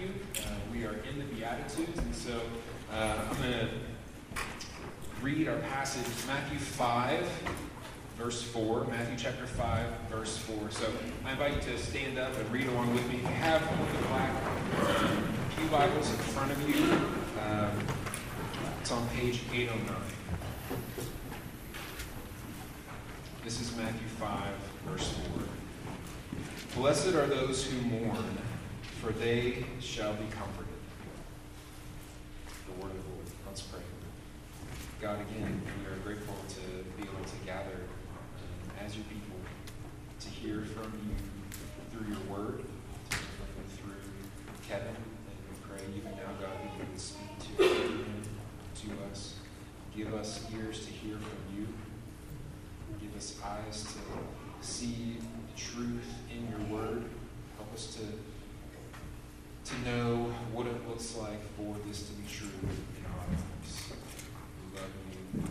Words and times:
Matthew. 0.00 0.14
Uh, 0.36 0.48
we 0.72 0.84
are 0.84 0.94
in 1.10 1.18
the 1.18 1.24
Beatitudes, 1.34 1.98
and 1.98 2.14
so 2.14 2.40
uh, 2.92 3.16
I'm 3.30 3.36
going 3.42 3.52
to 3.52 3.68
read 5.20 5.48
our 5.48 5.58
passage, 5.58 6.06
Matthew 6.26 6.58
5, 6.58 7.26
verse 8.16 8.42
4. 8.42 8.84
Matthew 8.86 9.16
chapter 9.18 9.46
5, 9.46 9.86
verse 10.10 10.38
4. 10.38 10.70
So 10.70 10.86
I 11.24 11.32
invite 11.32 11.56
you 11.56 11.72
to 11.72 11.78
stand 11.78 12.18
up 12.18 12.34
and 12.36 12.50
read 12.52 12.66
along 12.68 12.94
with 12.94 13.06
me. 13.08 13.16
If 13.16 13.22
you 13.22 13.28
have 13.28 13.62
one 13.62 13.80
of 13.80 13.92
the 13.92 14.08
black 14.08 15.56
Pew 15.56 15.68
Bibles 15.68 16.10
in 16.10 16.16
front 16.16 16.52
of 16.52 16.68
you, 16.68 16.82
um, 17.42 17.86
it's 18.80 18.92
on 18.92 19.06
page 19.10 19.42
809. 19.52 19.96
This 23.44 23.60
is 23.60 23.76
Matthew 23.76 24.08
5, 24.18 24.52
verse 24.86 25.12
4. 25.12 26.80
Blessed 26.80 27.14
are 27.14 27.26
those 27.26 27.64
who 27.64 27.80
mourn, 27.82 28.38
for 29.00 29.12
they 29.12 29.64
shall 29.80 30.12
be 30.14 30.26
comforted. 30.30 30.68
The 32.66 32.72
word 32.84 32.92
of 32.94 33.02
the 33.02 33.10
Lord. 33.14 33.26
Let's 33.46 33.62
pray. 33.62 33.80
God, 35.00 35.20
again, 35.22 35.62
we 35.80 35.90
are 35.90 35.96
grateful 36.04 36.36
to 36.48 36.60
be 37.00 37.08
able 37.08 37.24
to 37.24 37.36
gather 37.46 37.80
um, 37.80 38.84
as 38.84 38.94
your 38.96 39.04
people 39.04 39.36
to 40.20 40.28
hear 40.28 40.66
from 40.66 40.92
you 40.92 41.16
through 41.90 42.12
your 42.12 42.20
word, 42.28 42.64
through 43.08 43.94
Kevin. 44.68 44.88
And 44.88 45.38
we 45.48 45.56
pray 45.66 45.82
even 45.96 46.12
now, 46.12 46.32
God, 46.38 46.52
that 46.52 46.78
you 46.78 46.84
would 46.90 47.00
speak 47.00 47.56
to 47.56 47.64
him, 47.64 48.22
to 48.82 49.10
us. 49.10 49.36
Give 49.96 50.12
us 50.14 50.44
ears 50.54 50.84
to 50.84 50.92
hear 50.92 51.16
from 51.16 51.56
you. 51.56 51.66
Give 53.00 53.16
us 53.16 53.36
eyes 53.42 53.84
to 53.84 54.66
see 54.66 55.16
the 55.20 55.60
truth 55.60 56.14
in 56.30 56.48
your 56.50 56.68
word. 56.68 57.04
Help 57.56 57.72
us 57.74 57.96
to, 57.96 58.02
to 59.70 59.90
know 59.90 60.34
what 60.52 60.66
it 60.66 60.88
looks 60.88 61.14
like 61.16 61.40
for 61.56 61.76
this 61.86 62.02
to 62.02 62.12
be 62.12 62.28
true 62.28 62.48
in 62.60 63.04
our 63.06 63.18
lives. 63.28 63.92
We 64.72 64.80
love 64.80 64.90
you. 65.34 65.42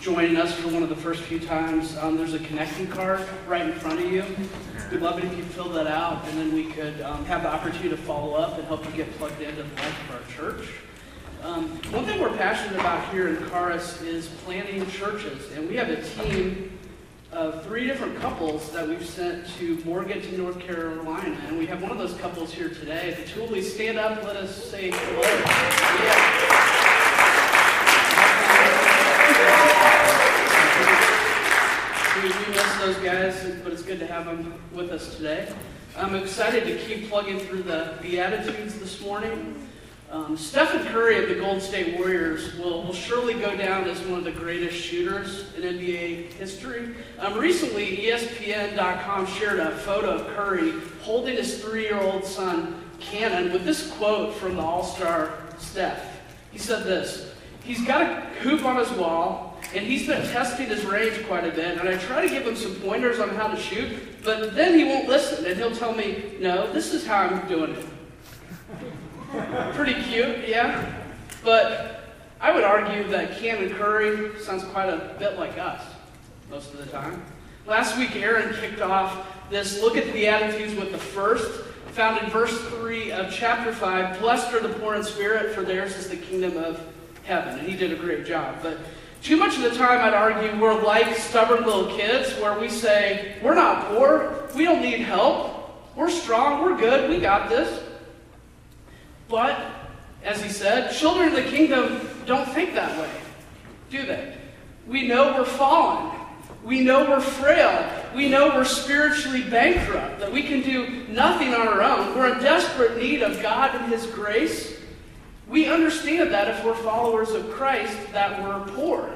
Joining 0.00 0.36
us 0.36 0.52
for 0.54 0.68
one 0.68 0.82
of 0.82 0.88
the 0.88 0.96
first 0.96 1.22
few 1.22 1.38
times, 1.38 1.96
um, 1.96 2.16
there's 2.16 2.34
a 2.34 2.40
connecting 2.40 2.88
card 2.88 3.20
right 3.46 3.62
in 3.62 3.72
front 3.72 4.00
of 4.00 4.12
you. 4.12 4.24
We'd 4.92 5.00
love 5.00 5.16
it 5.16 5.24
if 5.24 5.34
you 5.34 5.42
fill 5.42 5.70
that 5.70 5.86
out, 5.86 6.22
and 6.28 6.38
then 6.38 6.52
we 6.52 6.66
could 6.66 7.00
um, 7.00 7.24
have 7.24 7.44
the 7.44 7.48
opportunity 7.48 7.88
to 7.88 7.96
follow 7.96 8.34
up 8.34 8.58
and 8.58 8.66
help 8.66 8.84
you 8.84 8.90
get 8.90 9.10
plugged 9.16 9.40
into 9.40 9.62
the 9.62 9.74
life 9.76 10.10
of 10.10 10.16
our 10.16 10.20
church. 10.36 10.68
Um, 11.42 11.70
one 11.92 12.04
thing 12.04 12.20
we're 12.20 12.36
passionate 12.36 12.78
about 12.78 13.10
here 13.10 13.28
in 13.28 13.48
Caris 13.48 14.02
is 14.02 14.26
planting 14.44 14.86
churches, 14.90 15.50
and 15.52 15.66
we 15.66 15.76
have 15.76 15.88
a 15.88 16.02
team 16.02 16.78
of 17.32 17.64
three 17.64 17.86
different 17.86 18.20
couples 18.20 18.70
that 18.72 18.86
we've 18.86 19.08
sent 19.08 19.46
to 19.56 19.82
Morganton, 19.86 20.36
North 20.36 20.60
Carolina, 20.60 21.40
and 21.48 21.56
we 21.56 21.64
have 21.64 21.80
one 21.80 21.90
of 21.90 21.96
those 21.96 22.12
couples 22.20 22.52
here 22.52 22.68
today. 22.68 23.16
The 23.18 23.26
two 23.26 23.40
will 23.40 23.48
please 23.48 23.72
stand 23.72 23.98
up 23.98 24.22
let 24.24 24.36
us 24.36 24.54
say 24.54 24.90
hello. 24.90 25.22
Yeah. 26.04 26.42
We, 32.22 32.28
we 32.28 32.61
miss 32.72 32.96
those 32.96 33.04
guys, 33.04 33.54
but 33.62 33.72
it's 33.72 33.82
good 33.82 33.98
to 33.98 34.06
have 34.06 34.26
them 34.26 34.54
with 34.72 34.90
us 34.90 35.16
today. 35.16 35.52
I'm 35.96 36.14
excited 36.14 36.64
to 36.64 36.78
keep 36.86 37.08
plugging 37.08 37.38
through 37.38 37.64
the 37.64 37.94
Beatitudes 38.00 38.78
this 38.78 39.00
morning. 39.00 39.68
Um, 40.10 40.36
Stephen 40.36 40.84
Curry 40.86 41.22
of 41.22 41.28
the 41.28 41.36
Golden 41.36 41.60
State 41.60 41.98
Warriors 41.98 42.56
will, 42.58 42.82
will 42.84 42.92
surely 42.92 43.34
go 43.34 43.56
down 43.56 43.84
as 43.84 44.00
one 44.02 44.18
of 44.18 44.24
the 44.24 44.32
greatest 44.32 44.76
shooters 44.76 45.54
in 45.54 45.62
NBA 45.62 46.32
history. 46.32 46.94
Um, 47.18 47.38
recently, 47.38 47.96
ESPN.com 47.98 49.26
shared 49.26 49.58
a 49.58 49.70
photo 49.78 50.18
of 50.18 50.26
Curry 50.34 50.72
holding 51.02 51.36
his 51.36 51.62
three 51.62 51.82
year 51.82 52.00
old 52.00 52.24
son, 52.24 52.82
Cannon, 53.00 53.52
with 53.52 53.64
this 53.64 53.90
quote 53.92 54.34
from 54.34 54.56
the 54.56 54.62
All 54.62 54.84
Star 54.84 55.34
Steph. 55.58 56.20
He 56.50 56.58
said 56.58 56.84
this 56.84 57.32
He's 57.64 57.84
got 57.84 58.02
a 58.02 58.20
hoop 58.40 58.64
on 58.64 58.76
his 58.76 58.90
wall, 58.92 59.51
and 59.74 59.86
he's 59.86 60.06
been 60.06 60.22
testing 60.28 60.66
his 60.66 60.84
range 60.84 61.24
quite 61.26 61.44
a 61.44 61.50
bit, 61.50 61.78
and 61.78 61.88
I 61.88 61.96
try 61.96 62.26
to 62.26 62.28
give 62.28 62.46
him 62.46 62.56
some 62.56 62.74
pointers 62.76 63.18
on 63.18 63.30
how 63.30 63.48
to 63.48 63.56
shoot, 63.56 64.22
but 64.22 64.54
then 64.54 64.78
he 64.78 64.84
won't 64.84 65.08
listen, 65.08 65.46
and 65.46 65.56
he'll 65.56 65.74
tell 65.74 65.94
me, 65.94 66.34
no, 66.40 66.70
this 66.72 66.92
is 66.92 67.06
how 67.06 67.22
I'm 67.22 67.48
doing 67.48 67.74
it. 67.74 67.86
Pretty 69.74 69.94
cute, 70.04 70.46
yeah? 70.46 71.02
But 71.42 72.14
I 72.40 72.52
would 72.52 72.64
argue 72.64 73.08
that 73.08 73.38
Cannon 73.38 73.74
Curry 73.74 74.38
sounds 74.40 74.64
quite 74.64 74.88
a 74.88 75.14
bit 75.18 75.38
like 75.38 75.58
us 75.58 75.82
most 76.50 76.74
of 76.74 76.84
the 76.84 76.86
time. 76.86 77.22
Last 77.66 77.96
week, 77.96 78.16
Aaron 78.16 78.54
kicked 78.56 78.80
off 78.80 79.26
this 79.48 79.80
look 79.80 79.96
at 79.96 80.06
the 80.06 80.12
Beatitudes 80.12 80.74
with 80.74 80.92
the 80.92 80.98
first, 80.98 81.62
found 81.92 82.22
in 82.22 82.30
verse 82.30 82.58
3 82.68 83.12
of 83.12 83.32
chapter 83.32 83.72
5 83.72 84.18
Blessed 84.18 84.52
are 84.52 84.60
the 84.60 84.74
poor 84.74 84.94
in 84.94 85.04
spirit, 85.04 85.54
for 85.54 85.62
theirs 85.62 85.96
is 85.96 86.08
the 86.08 86.16
kingdom 86.16 86.56
of 86.56 86.84
heaven. 87.22 87.58
And 87.58 87.68
he 87.68 87.76
did 87.76 87.92
a 87.92 87.96
great 87.96 88.26
job. 88.26 88.56
But 88.62 88.78
too 89.22 89.36
much 89.36 89.56
of 89.56 89.62
the 89.62 89.70
time, 89.70 90.00
I'd 90.00 90.14
argue, 90.14 90.60
we're 90.60 90.82
like 90.82 91.16
stubborn 91.16 91.64
little 91.64 91.96
kids 91.96 92.32
where 92.40 92.58
we 92.58 92.68
say, 92.68 93.36
We're 93.42 93.54
not 93.54 93.88
poor, 93.88 94.48
we 94.54 94.64
don't 94.64 94.82
need 94.82 95.00
help, 95.00 95.94
we're 95.96 96.10
strong, 96.10 96.62
we're 96.62 96.76
good, 96.76 97.08
we 97.08 97.20
got 97.20 97.48
this. 97.48 97.82
But, 99.28 99.64
as 100.24 100.42
he 100.42 100.48
said, 100.48 100.92
children 100.92 101.28
of 101.28 101.34
the 101.34 101.50
kingdom 101.50 102.08
don't 102.26 102.48
think 102.48 102.74
that 102.74 102.98
way, 102.98 103.10
do 103.90 104.04
they? 104.04 104.36
We 104.86 105.06
know 105.06 105.36
we're 105.38 105.44
fallen. 105.44 106.18
We 106.64 106.80
know 106.80 107.08
we're 107.08 107.20
frail. 107.20 107.88
We 108.14 108.28
know 108.28 108.48
we're 108.48 108.64
spiritually 108.64 109.42
bankrupt, 109.42 110.20
that 110.20 110.32
we 110.32 110.42
can 110.42 110.62
do 110.62 111.06
nothing 111.08 111.54
on 111.54 111.66
our 111.66 111.82
own. 111.82 112.16
We're 112.16 112.34
in 112.34 112.42
desperate 112.42 112.98
need 112.98 113.22
of 113.22 113.40
God 113.42 113.74
and 113.74 113.92
His 113.92 114.06
grace. 114.06 114.71
We 115.52 115.66
understand 115.66 116.32
that 116.32 116.48
if 116.48 116.64
we're 116.64 116.74
followers 116.76 117.32
of 117.32 117.50
Christ, 117.50 117.94
that 118.12 118.42
we're 118.42 118.74
poor. 118.74 119.10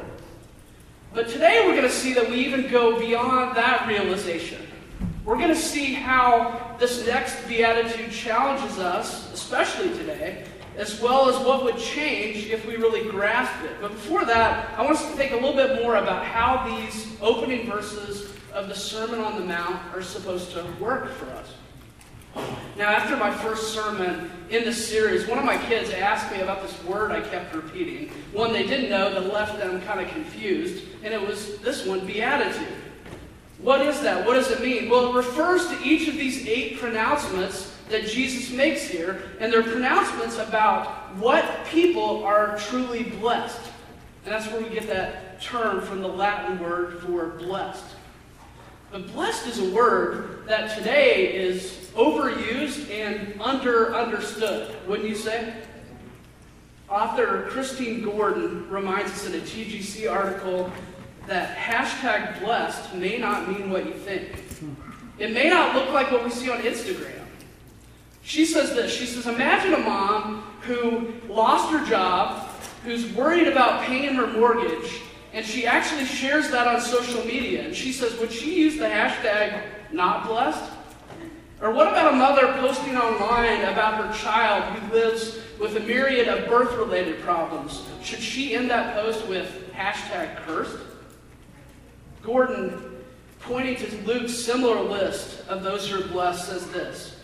But 1.14 1.30
today 1.30 1.62
we're 1.64 1.74
going 1.74 1.88
to 1.88 1.90
see 1.90 2.12
that 2.12 2.28
we 2.28 2.36
even 2.40 2.70
go 2.70 2.98
beyond 3.00 3.56
that 3.56 3.88
realization. 3.88 4.60
We're 5.24 5.38
going 5.38 5.48
to 5.48 5.56
see 5.56 5.94
how 5.94 6.76
this 6.78 7.06
next 7.06 7.48
beatitude 7.48 8.12
challenges 8.12 8.78
us, 8.78 9.32
especially 9.32 9.88
today, 9.96 10.44
as 10.76 11.00
well 11.00 11.30
as 11.30 11.42
what 11.42 11.64
would 11.64 11.78
change 11.78 12.50
if 12.50 12.66
we 12.66 12.76
really 12.76 13.10
grasped 13.10 13.64
it. 13.64 13.72
But 13.80 13.92
before 13.92 14.26
that, 14.26 14.78
I 14.78 14.82
want 14.82 14.98
us 14.98 15.06
to 15.06 15.16
think 15.16 15.32
a 15.32 15.36
little 15.36 15.54
bit 15.54 15.82
more 15.82 15.96
about 15.96 16.22
how 16.22 16.68
these 16.68 17.16
opening 17.22 17.66
verses 17.66 18.30
of 18.52 18.68
the 18.68 18.74
Sermon 18.74 19.20
on 19.20 19.36
the 19.40 19.46
Mount 19.46 19.80
are 19.94 20.02
supposed 20.02 20.50
to 20.50 20.66
work 20.78 21.10
for 21.14 21.30
us. 21.30 21.48
Now, 22.76 22.90
after 22.90 23.16
my 23.16 23.32
first 23.34 23.72
sermon 23.72 24.30
in 24.50 24.64
this 24.64 24.86
series, 24.86 25.26
one 25.26 25.38
of 25.38 25.46
my 25.46 25.56
kids 25.56 25.88
asked 25.90 26.30
me 26.30 26.42
about 26.42 26.60
this 26.60 26.84
word 26.84 27.10
I 27.10 27.22
kept 27.22 27.54
repeating, 27.54 28.10
one 28.32 28.52
they 28.52 28.66
didn't 28.66 28.90
know 28.90 29.14
that 29.14 29.32
left 29.32 29.58
them 29.58 29.80
kind 29.80 29.98
of 29.98 30.08
confused, 30.08 30.84
and 31.02 31.14
it 31.14 31.26
was 31.26 31.56
this 31.60 31.86
one, 31.86 32.06
beatitude. 32.06 32.68
What 33.60 33.80
is 33.80 34.02
that? 34.02 34.26
What 34.26 34.34
does 34.34 34.50
it 34.50 34.60
mean? 34.60 34.90
Well, 34.90 35.10
it 35.10 35.16
refers 35.16 35.66
to 35.68 35.82
each 35.82 36.06
of 36.06 36.16
these 36.16 36.46
eight 36.46 36.78
pronouncements 36.78 37.74
that 37.88 38.06
Jesus 38.06 38.50
makes 38.54 38.82
here, 38.82 39.22
and 39.40 39.50
they're 39.50 39.62
pronouncements 39.62 40.36
about 40.36 41.16
what 41.16 41.46
people 41.70 42.24
are 42.24 42.58
truly 42.58 43.04
blessed. 43.04 43.72
And 44.26 44.34
that's 44.34 44.52
where 44.52 44.60
we 44.60 44.68
get 44.68 44.86
that 44.88 45.40
term 45.40 45.80
from 45.80 46.02
the 46.02 46.08
Latin 46.08 46.58
word 46.58 47.00
for 47.00 47.28
blessed. 47.38 47.84
But 48.92 49.10
blessed 49.14 49.46
is 49.46 49.60
a 49.60 49.74
word 49.74 50.46
that 50.46 50.76
today 50.76 51.34
is 51.34 51.85
overused 51.96 52.90
and 52.90 53.40
under 53.40 53.94
understood, 53.94 54.76
wouldn't 54.86 55.08
you 55.08 55.14
say? 55.14 55.54
Author 56.88 57.46
Christine 57.48 58.02
Gordon 58.02 58.68
reminds 58.70 59.10
us 59.12 59.26
in 59.26 59.34
a 59.34 59.38
TGC 59.38 60.10
article 60.10 60.70
that 61.26 61.56
hashtag 61.56 62.38
blessed 62.40 62.94
may 62.94 63.18
not 63.18 63.48
mean 63.48 63.70
what 63.70 63.86
you 63.86 63.94
think. 63.94 64.44
It 65.18 65.32
may 65.32 65.48
not 65.48 65.74
look 65.74 65.90
like 65.90 66.12
what 66.12 66.22
we 66.22 66.30
see 66.30 66.50
on 66.50 66.60
Instagram. 66.60 67.24
She 68.22 68.44
says 68.44 68.70
this 68.74 68.92
She 68.92 69.06
says, 69.06 69.26
Imagine 69.26 69.74
a 69.74 69.78
mom 69.78 70.42
who 70.60 71.14
lost 71.28 71.72
her 71.72 71.84
job, 71.86 72.48
who's 72.84 73.12
worried 73.14 73.48
about 73.48 73.82
paying 73.82 74.14
her 74.14 74.26
mortgage, 74.26 75.00
and 75.32 75.44
she 75.44 75.66
actually 75.66 76.04
shares 76.04 76.50
that 76.50 76.66
on 76.66 76.80
social 76.80 77.24
media. 77.24 77.64
And 77.64 77.74
she 77.74 77.92
says, 77.92 78.18
Would 78.20 78.30
she 78.30 78.60
use 78.60 78.76
the 78.76 78.84
hashtag 78.84 79.62
not 79.92 80.26
blessed? 80.26 80.75
Or 81.60 81.72
what 81.72 81.88
about 81.88 82.12
a 82.12 82.16
mother 82.16 82.52
posting 82.54 82.96
online 82.96 83.62
about 83.62 84.04
her 84.04 84.12
child 84.22 84.64
who 84.78 84.92
lives 84.92 85.38
with 85.58 85.76
a 85.76 85.80
myriad 85.80 86.28
of 86.28 86.48
birth 86.48 86.76
related 86.76 87.20
problems? 87.20 87.82
Should 88.02 88.20
she 88.20 88.54
end 88.54 88.70
that 88.70 88.94
post 88.94 89.26
with 89.26 89.70
hashtag 89.72 90.36
cursed? 90.44 90.76
Gordon, 92.22 93.02
pointing 93.40 93.76
to 93.76 93.96
Luke's 94.02 94.34
similar 94.34 94.82
list 94.82 95.46
of 95.48 95.62
those 95.62 95.88
who 95.88 96.02
are 96.02 96.08
blessed, 96.08 96.48
says 96.48 96.70
this 96.70 97.16